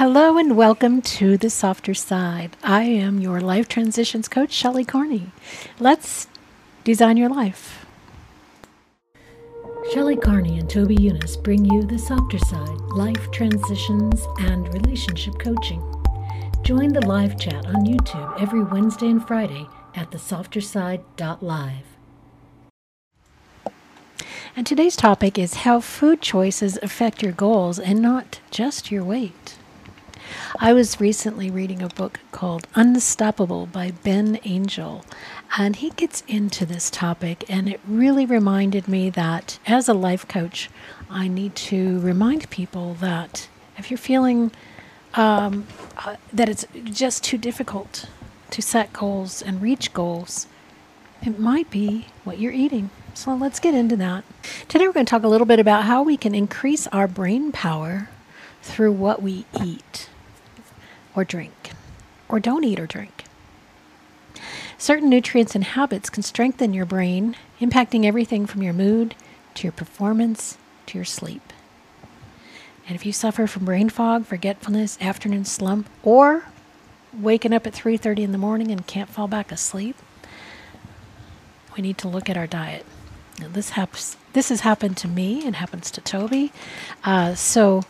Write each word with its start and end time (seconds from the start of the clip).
Hello 0.00 0.38
and 0.38 0.56
welcome 0.56 1.02
to 1.02 1.36
the 1.36 1.50
softer 1.50 1.92
side. 1.92 2.56
I 2.62 2.84
am 2.84 3.20
your 3.20 3.38
life 3.38 3.68
transitions 3.68 4.28
coach, 4.28 4.50
Shelly 4.50 4.82
Carney. 4.82 5.30
Let's 5.78 6.26
design 6.84 7.18
your 7.18 7.28
life. 7.28 7.84
Shelly 9.92 10.16
Carney 10.16 10.58
and 10.58 10.70
Toby 10.70 10.94
Eunice 10.94 11.36
bring 11.36 11.66
you 11.66 11.82
the 11.82 11.98
softer 11.98 12.38
side, 12.38 12.80
life 12.94 13.30
transitions, 13.30 14.26
and 14.38 14.72
relationship 14.72 15.38
coaching. 15.38 15.82
Join 16.62 16.94
the 16.94 17.06
live 17.06 17.38
chat 17.38 17.66
on 17.66 17.84
YouTube 17.84 18.40
every 18.40 18.62
Wednesday 18.62 19.10
and 19.10 19.28
Friday 19.28 19.66
at 19.94 20.10
thesofterside.live. 20.12 21.84
And 24.56 24.66
today's 24.66 24.96
topic 24.96 25.38
is 25.38 25.54
how 25.56 25.80
food 25.80 26.22
choices 26.22 26.78
affect 26.82 27.22
your 27.22 27.32
goals 27.32 27.78
and 27.78 28.00
not 28.00 28.40
just 28.50 28.90
your 28.90 29.04
weight. 29.04 29.58
I 30.58 30.72
was 30.72 31.00
recently 31.00 31.50
reading 31.50 31.82
a 31.82 31.88
book 31.88 32.20
called 32.32 32.66
Unstoppable 32.74 33.66
by 33.66 33.92
Ben 34.02 34.38
Angel, 34.44 35.04
and 35.56 35.76
he 35.76 35.90
gets 35.90 36.22
into 36.28 36.66
this 36.66 36.90
topic, 36.90 37.44
and 37.48 37.68
it 37.68 37.80
really 37.86 38.26
reminded 38.26 38.88
me 38.88 39.10
that 39.10 39.58
as 39.66 39.88
a 39.88 39.94
life 39.94 40.26
coach, 40.28 40.68
I 41.08 41.28
need 41.28 41.54
to 41.56 42.00
remind 42.00 42.50
people 42.50 42.94
that 42.94 43.48
if 43.76 43.90
you're 43.90 43.98
feeling 43.98 44.52
um, 45.14 45.66
uh, 45.98 46.16
that 46.32 46.48
it's 46.48 46.66
just 46.84 47.24
too 47.24 47.38
difficult 47.38 48.06
to 48.50 48.62
set 48.62 48.92
goals 48.92 49.42
and 49.42 49.62
reach 49.62 49.92
goals, 49.92 50.46
it 51.22 51.38
might 51.38 51.70
be 51.70 52.06
what 52.24 52.38
you're 52.38 52.52
eating. 52.52 52.90
So 53.14 53.34
let's 53.34 53.60
get 53.60 53.74
into 53.74 53.96
that. 53.96 54.24
Today 54.68 54.86
we're 54.86 54.92
going 54.92 55.06
to 55.06 55.10
talk 55.10 55.24
a 55.24 55.28
little 55.28 55.46
bit 55.46 55.58
about 55.58 55.84
how 55.84 56.02
we 56.02 56.16
can 56.16 56.34
increase 56.34 56.86
our 56.88 57.08
brain 57.08 57.52
power 57.52 58.08
through 58.62 58.92
what 58.92 59.22
we 59.22 59.46
eat 59.62 60.08
or 61.14 61.24
drink, 61.24 61.72
or 62.28 62.40
don't 62.40 62.64
eat 62.64 62.80
or 62.80 62.86
drink. 62.86 63.24
Certain 64.78 65.10
nutrients 65.10 65.54
and 65.54 65.64
habits 65.64 66.08
can 66.08 66.22
strengthen 66.22 66.72
your 66.72 66.86
brain, 66.86 67.36
impacting 67.60 68.04
everything 68.04 68.46
from 68.46 68.62
your 68.62 68.72
mood 68.72 69.14
to 69.54 69.64
your 69.64 69.72
performance 69.72 70.56
to 70.86 70.96
your 70.96 71.04
sleep. 71.04 71.52
And 72.86 72.96
if 72.96 73.06
you 73.06 73.12
suffer 73.12 73.46
from 73.46 73.66
brain 73.66 73.88
fog, 73.88 74.26
forgetfulness, 74.26 74.98
afternoon 75.00 75.44
slump, 75.44 75.88
or 76.02 76.44
waking 77.12 77.52
up 77.52 77.66
at 77.66 77.72
3:30 77.74 78.22
in 78.24 78.32
the 78.32 78.38
morning 78.38 78.70
and 78.70 78.86
can't 78.86 79.10
fall 79.10 79.28
back 79.28 79.52
asleep, 79.52 79.96
we 81.76 81.82
need 81.82 81.98
to 81.98 82.08
look 82.08 82.28
at 82.28 82.36
our 82.36 82.46
diet. 82.46 82.84
Now, 83.38 83.48
this 83.48 83.70
happens. 83.70 84.16
This 84.32 84.48
has 84.48 84.60
happened 84.60 84.96
to 84.98 85.08
me 85.08 85.46
and 85.46 85.56
happens 85.56 85.90
to 85.92 86.00
Toby. 86.00 86.52
Uh, 87.04 87.34
so, 87.34 87.82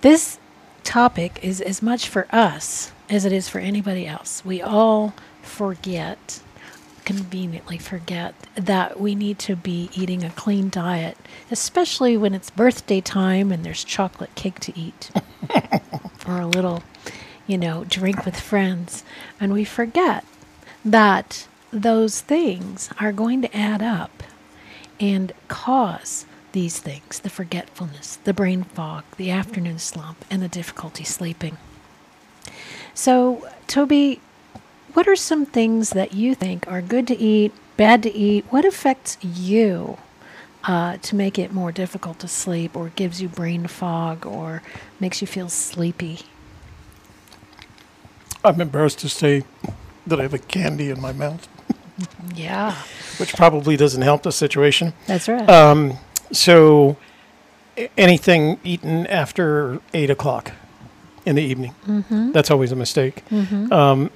this 0.00 0.38
topic 0.84 1.38
is 1.42 1.60
as 1.60 1.82
much 1.82 2.08
for 2.08 2.26
us 2.30 2.92
as 3.08 3.24
it 3.24 3.32
is 3.32 3.48
for 3.48 3.58
anybody 3.58 4.06
else. 4.06 4.44
We 4.44 4.62
all 4.62 5.14
forget, 5.42 6.40
conveniently 7.04 7.78
forget, 7.78 8.34
that 8.54 8.98
we 8.98 9.14
need 9.14 9.38
to 9.40 9.56
be 9.56 9.90
eating 9.94 10.24
a 10.24 10.30
clean 10.30 10.70
diet, 10.70 11.16
especially 11.50 12.16
when 12.16 12.34
it's 12.34 12.50
birthday 12.50 13.00
time 13.00 13.52
and 13.52 13.64
there's 13.64 13.84
chocolate 13.84 14.34
cake 14.34 14.60
to 14.60 14.78
eat 14.78 15.10
or 16.26 16.40
a 16.40 16.46
little, 16.46 16.82
you 17.46 17.58
know, 17.58 17.84
drink 17.84 18.24
with 18.24 18.38
friends. 18.38 19.04
And 19.40 19.52
we 19.52 19.64
forget 19.64 20.24
that 20.84 21.46
those 21.70 22.20
things 22.20 22.90
are 23.00 23.12
going 23.12 23.42
to 23.42 23.56
add 23.56 23.82
up 23.82 24.22
and 25.00 25.32
cause 25.48 26.26
these 26.52 26.78
things 26.78 27.20
the 27.20 27.30
forgetfulness, 27.30 28.16
the 28.24 28.32
brain 28.32 28.64
fog, 28.64 29.04
the 29.16 29.30
afternoon 29.30 29.78
slump, 29.78 30.24
and 30.30 30.42
the 30.42 30.48
difficulty 30.48 31.04
sleeping. 31.04 31.56
So, 32.94 33.48
Toby, 33.66 34.20
what 34.92 35.08
are 35.08 35.16
some 35.16 35.46
things 35.46 35.90
that 35.90 36.12
you 36.12 36.34
think 36.34 36.70
are 36.70 36.82
good 36.82 37.06
to 37.08 37.18
eat, 37.18 37.52
bad 37.76 38.02
to 38.02 38.12
eat? 38.14 38.44
What 38.50 38.64
affects 38.64 39.16
you 39.22 39.96
uh, 40.64 40.98
to 40.98 41.16
make 41.16 41.38
it 41.38 41.52
more 41.52 41.72
difficult 41.72 42.18
to 42.20 42.28
sleep, 42.28 42.76
or 42.76 42.90
gives 42.90 43.22
you 43.22 43.28
brain 43.28 43.66
fog, 43.66 44.26
or 44.26 44.62
makes 45.00 45.20
you 45.20 45.26
feel 45.26 45.48
sleepy? 45.48 46.20
I'm 48.44 48.60
embarrassed 48.60 48.98
to 49.00 49.08
say 49.08 49.44
that 50.06 50.18
I 50.18 50.22
have 50.22 50.34
a 50.34 50.38
candy 50.38 50.90
in 50.90 51.00
my 51.00 51.12
mouth. 51.12 51.48
yeah. 52.34 52.74
Which 53.18 53.34
probably 53.34 53.76
doesn't 53.76 54.02
help 54.02 54.22
the 54.22 54.32
situation. 54.32 54.94
That's 55.06 55.28
right. 55.28 55.48
Um, 55.48 55.98
so, 56.32 56.96
anything 57.96 58.58
eaten 58.64 59.06
after 59.06 59.80
eight 59.94 60.10
o'clock 60.10 60.52
in 61.24 61.36
the 61.36 61.42
evening, 61.42 61.74
mm-hmm. 61.86 62.32
that's 62.32 62.50
always 62.50 62.72
a 62.72 62.76
mistake. 62.76 63.24
Mm-hmm. 63.30 63.72
Um, 63.72 64.10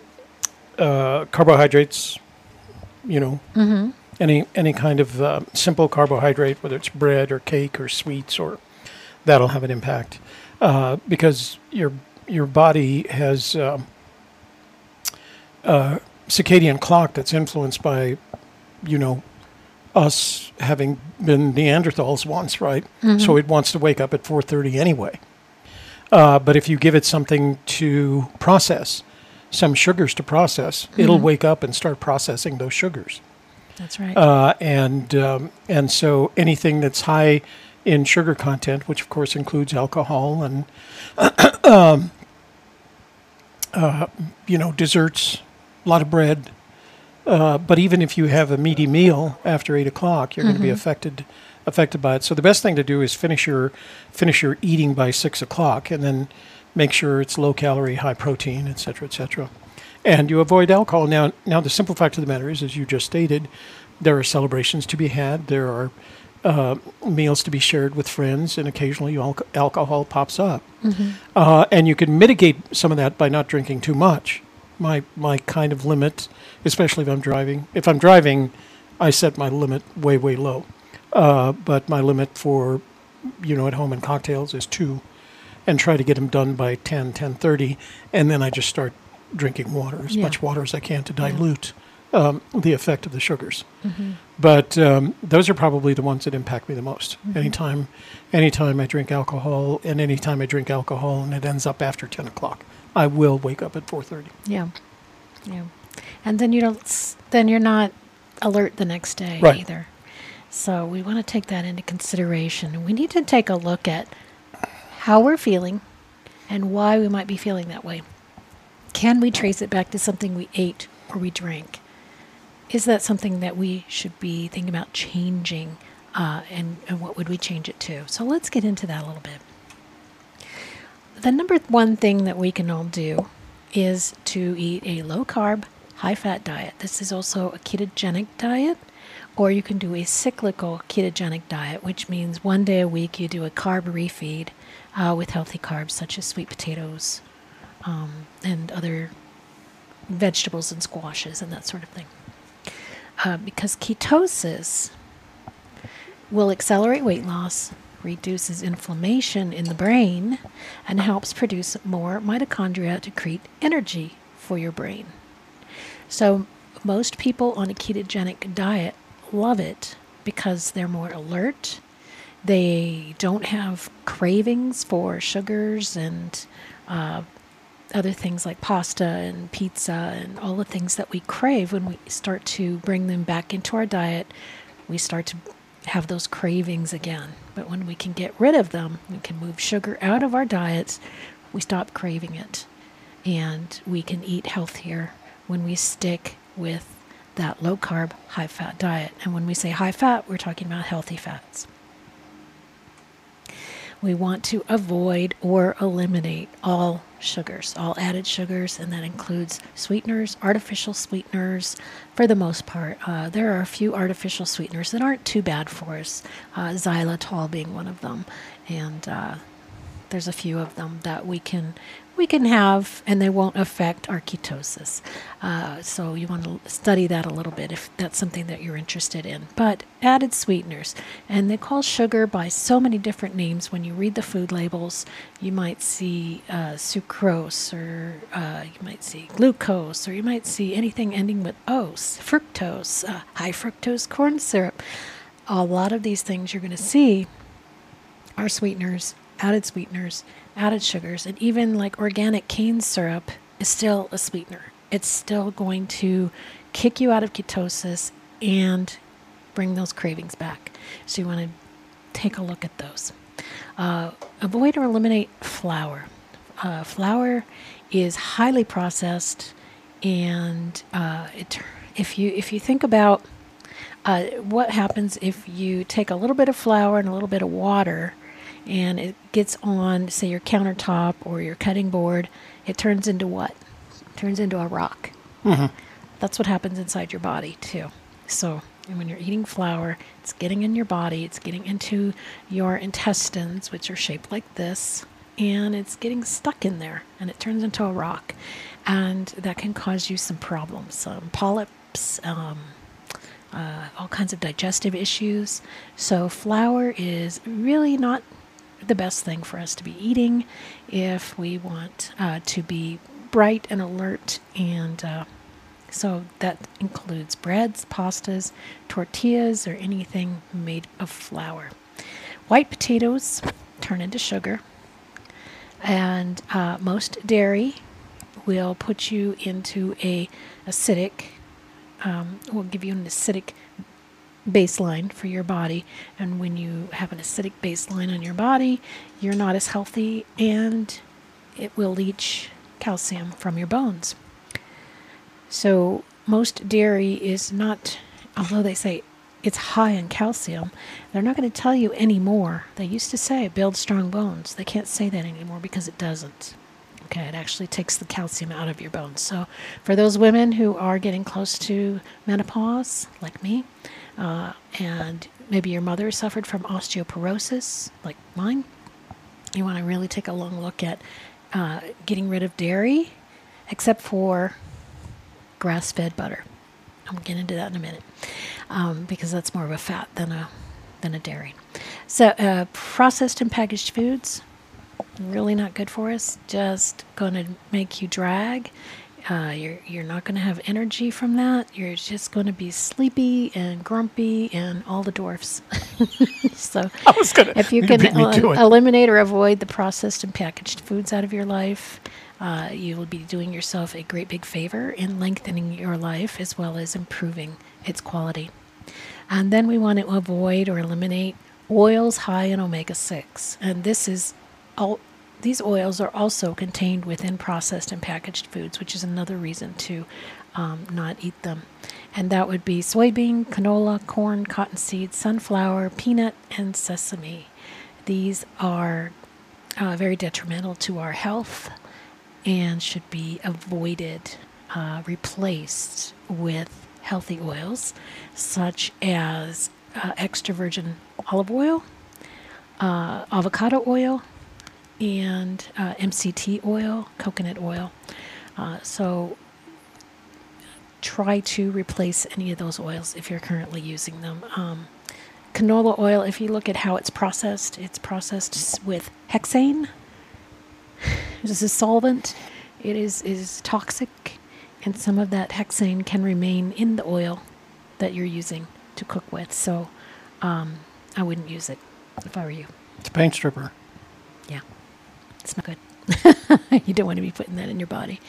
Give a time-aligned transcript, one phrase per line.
[0.79, 2.19] uh, carbohydrates,
[3.05, 3.91] you know, mm-hmm.
[4.21, 8.59] any any kind of uh, simple carbohydrate, whether it's bread or cake or sweets, or
[9.25, 10.19] that'll have an impact
[10.61, 11.93] uh, because your
[12.29, 13.87] your body has um,
[15.65, 18.17] a circadian clock that's influenced by,
[18.85, 19.23] you know,
[19.97, 22.85] us having been Neanderthals once, right?
[23.03, 23.19] Mm-hmm.
[23.19, 25.19] So it wants to wake up at 4:30 anyway.
[26.13, 29.03] Uh, but if you give it something to process,
[29.51, 31.01] some sugars to process, mm-hmm.
[31.01, 33.21] it'll wake up and start processing those sugars.
[33.77, 34.17] That's right.
[34.17, 37.41] Uh, and um, and so anything that's high
[37.85, 40.65] in sugar content, which of course includes alcohol and
[41.65, 42.11] um,
[43.75, 44.07] uh,
[44.47, 45.43] you know desserts,
[45.85, 46.51] a lot of bread,
[47.27, 50.53] uh, but even if you have a meaty meal after eight o'clock, you're mm-hmm.
[50.53, 51.25] going to be affected
[51.67, 52.23] affected by it.
[52.23, 53.73] So the best thing to do is finish your
[54.13, 56.29] finish your eating by six o'clock, and then
[56.75, 59.51] make sure it's low calorie, high protein, et cetera, et cetera.
[60.05, 61.07] And you avoid alcohol.
[61.09, 63.49] Now, now the simple fact of the matter is, as you just stated,
[64.01, 65.49] there are celebrations to be had.
[65.49, 65.91] There are
[66.45, 70.63] uh, meals to be shared with friends, and occasionally al- alcohol pops up.
[70.85, 71.11] Mm-hmm.
[71.35, 74.43] Uh, and you can mitigate some of that by not drinking too much
[74.79, 76.29] my my kind of limit,
[76.65, 77.67] especially if I'm driving.
[77.75, 78.53] If I'm driving,
[79.01, 80.67] I set my limit way way low.
[81.13, 82.81] Uh, but my limit for
[83.43, 85.01] you know at home and cocktails is two,
[85.67, 87.77] and try to get them done by 10, 10.30,
[88.13, 88.93] and then I just start
[89.35, 90.23] drinking water as yeah.
[90.23, 91.73] much water as I can to dilute
[92.13, 92.21] yeah.
[92.21, 93.65] um, the effect of the sugars.
[93.85, 94.13] Mm-hmm.
[94.39, 97.19] But um, those are probably the ones that impact me the most.
[97.19, 97.39] Mm-hmm.
[97.39, 97.89] Anytime,
[98.33, 102.27] anytime I drink alcohol, and anytime I drink alcohol, and it ends up after ten
[102.27, 102.65] o'clock.
[102.97, 104.29] I will wake up at 4:30.
[104.47, 104.69] Yeah,
[105.45, 105.65] yeah,
[106.25, 107.17] and then you don't.
[107.31, 107.93] Then you're not
[108.41, 109.61] alert the next day right.
[109.61, 109.87] either.
[110.49, 112.85] So we want to take that into consideration.
[112.85, 114.09] We need to take a look at
[115.01, 115.83] how we're feeling
[116.49, 118.01] and why we might be feeling that way.
[118.95, 121.81] Can we trace it back to something we ate or we drank?
[122.71, 125.77] Is that something that we should be thinking about changing?
[126.15, 128.09] Uh, and, and what would we change it to?
[128.09, 129.41] So let's get into that a little bit
[131.21, 133.29] the number one thing that we can all do
[133.73, 135.65] is to eat a low carb,
[135.97, 136.75] high fat diet.
[136.79, 138.79] This is also a ketogenic diet,
[139.37, 143.29] or you can do a cyclical ketogenic diet, which means one day a week you
[143.29, 144.49] do a carb refeed
[144.97, 147.21] uh, with healthy carbs such as sweet potatoes,
[147.85, 149.11] um, and other
[150.09, 152.07] vegetables and squashes and that sort of thing.
[153.25, 154.91] Uh, because ketosis
[156.31, 157.73] will accelerate weight loss,
[158.07, 160.39] reduces inflammation in the brain,
[160.89, 165.07] and helps produce more mitochondria to create energy for your brain.
[166.09, 166.47] So,
[166.85, 168.95] most people on a ketogenic diet
[169.33, 171.81] love it because they're more alert.
[172.45, 176.47] They don't have cravings for sugars and
[176.87, 177.23] uh,
[177.93, 181.99] other things like pasta and pizza and all the things that we crave when we
[182.07, 184.27] start to bring them back into our diet.
[184.89, 185.37] We start to
[185.87, 187.31] have those cravings again.
[187.57, 190.45] But when we can get rid of them, we can move sugar out of our
[190.45, 191.01] diets,
[191.53, 192.67] we stop craving it.
[193.25, 195.15] And we can eat healthier
[195.49, 196.95] when we stick with
[197.37, 199.13] that low carb, high fat diet.
[199.25, 201.67] And when we say high fat, we're talking about healthy fats.
[204.03, 210.37] We want to avoid or eliminate all sugars, all added sugars, and that includes sweeteners,
[210.43, 211.77] artificial sweeteners,
[212.15, 212.99] for the most part.
[213.07, 216.23] Uh, there are a few artificial sweeteners that aren't too bad for us,
[216.55, 218.25] uh, xylitol being one of them,
[218.69, 219.37] and uh,
[220.11, 221.75] there's a few of them that we can
[222.17, 225.03] we can have, and they won't affect our ketosis.
[225.43, 228.77] Uh, so you want to study that a little bit if that's something that you're
[228.77, 229.49] interested in.
[229.55, 230.95] But added sweeteners,
[231.29, 233.71] and they call sugar by so many different names.
[233.71, 235.05] When you read the food labels,
[235.41, 240.75] you might see uh, sucrose, or uh, you might see glucose, or you might see
[240.75, 244.83] anything ending with ose, fructose, uh, high fructose corn syrup.
[245.49, 247.27] A lot of these things you're going to see
[248.37, 250.25] are sweeteners, added sweeteners
[250.57, 253.31] added sugars, and even like organic cane syrup
[253.61, 254.73] is still a sweetener.
[254.91, 256.31] It's still going to
[256.73, 258.11] kick you out of ketosis
[258.41, 258.97] and
[259.55, 260.73] bring those cravings back.
[261.07, 261.49] So you want to
[262.13, 263.13] take a look at those.
[263.77, 266.07] Uh, avoid or eliminate flour.
[266.63, 267.45] Uh, flour
[267.91, 269.53] is highly processed,
[270.03, 271.59] and uh, it,
[271.97, 273.23] if you if you think about
[274.05, 277.43] uh, what happens if you take a little bit of flour and a little bit
[277.43, 278.15] of water
[278.67, 282.29] and it gets on, say, your countertop or your cutting board,
[282.67, 283.55] it turns into what?
[284.01, 285.11] It turns into a rock.
[285.45, 285.67] Mm-hmm.
[286.19, 287.91] That's what happens inside your body, too.
[288.27, 292.13] So, when you're eating flour, it's getting in your body, it's getting into
[292.49, 295.05] your intestines, which are shaped like this,
[295.39, 298.35] and it's getting stuck in there, and it turns into a rock.
[298.87, 302.59] And that can cause you some problems, some polyps, um,
[303.53, 305.63] uh, all kinds of digestive issues.
[305.97, 308.23] So, flour is really not
[308.89, 310.45] the best thing for us to be eating
[310.89, 312.99] if we want uh, to be
[313.31, 314.39] bright and alert.
[314.57, 315.25] And uh,
[315.91, 318.53] so that includes breads, pastas,
[318.89, 321.71] tortillas, or anything made of flour.
[322.49, 323.43] White potatoes
[323.81, 324.61] turn into sugar,
[325.83, 327.77] and uh, most dairy
[328.45, 330.29] will put you into a
[330.67, 331.25] acidic.
[332.05, 333.51] Um, will give you an acidic
[334.51, 335.85] baseline for your body.
[336.19, 338.81] And when you have an acidic baseline on your body,
[339.21, 340.99] you're not as healthy and
[341.57, 344.15] it will leach calcium from your bones.
[345.49, 347.99] So, most dairy is not,
[348.37, 349.03] although they say
[349.43, 350.73] it's high in calcium,
[351.13, 352.65] they're not going to tell you anymore.
[352.75, 354.55] They used to say build strong bones.
[354.57, 356.55] They can't say that anymore because it doesn't.
[357.05, 359.21] Okay, it actually takes the calcium out of your bones.
[359.21, 359.47] So,
[359.85, 363.65] for those women who are getting close to menopause, like me,
[364.19, 368.65] uh, and maybe your mother suffered from osteoporosis, like mine,
[369.55, 371.01] you want to really take a long look at
[371.53, 373.11] uh, getting rid of dairy,
[373.71, 374.55] except for
[375.59, 376.45] grass fed butter.
[377.09, 378.03] I'm get into that in a minute
[378.69, 380.49] um, because that's more of a fat than a
[381.03, 381.55] than a dairy.
[382.07, 384.43] So uh, processed and packaged foods
[385.21, 386.39] really not good for us.
[386.47, 388.71] Just going to make you drag
[389.29, 391.77] uh, you're you're not going to have energy from that.
[391.77, 395.63] You're just going to be sleepy and grumpy and all the dwarfs.
[396.53, 396.91] so
[397.33, 401.33] gonna, if you can el- eliminate or avoid the processed and packaged foods out of
[401.33, 402.01] your life,
[402.41, 406.57] uh, you will be doing yourself a great big favor in lengthening your life as
[406.57, 408.51] well as improving its quality.
[409.29, 411.35] And then we want to avoid or eliminate
[411.71, 413.59] oils high in omega 6.
[413.61, 414.35] And this is
[414.79, 415.01] all
[415.43, 420.07] these oils are also contained within processed and packaged foods, which is another reason to
[420.55, 421.63] um, not eat them.
[422.15, 427.47] And that would be soybean, canola, corn, cottonseed, sunflower, peanut, and sesame.
[428.07, 429.13] These are
[429.79, 431.71] uh, very detrimental to our health
[432.45, 434.37] and should be avoided,
[434.75, 437.93] uh, replaced with healthy oils
[438.35, 440.97] such as uh, extra virgin
[441.31, 441.85] olive oil,
[442.81, 444.23] uh, avocado oil,
[445.01, 447.93] and uh, MCT oil, coconut oil.
[448.57, 449.37] Uh, so
[451.01, 454.45] try to replace any of those oils if you're currently using them.
[454.57, 454.89] Um,
[455.55, 459.89] canola oil, if you look at how it's processed, it's processed with hexane.
[461.43, 462.35] This is a solvent.
[462.83, 464.39] It is, is toxic,
[464.85, 467.41] and some of that hexane can remain in the oil
[467.99, 469.53] that you're using to cook with.
[469.53, 469.89] So
[470.43, 470.77] um,
[471.17, 471.79] I wouldn't use it
[472.25, 472.67] if I were you.
[472.99, 473.71] It's a paint stripper.
[474.49, 474.61] Yeah,
[475.47, 476.83] it's not good.
[476.87, 478.21] you don't want to be putting that in your body.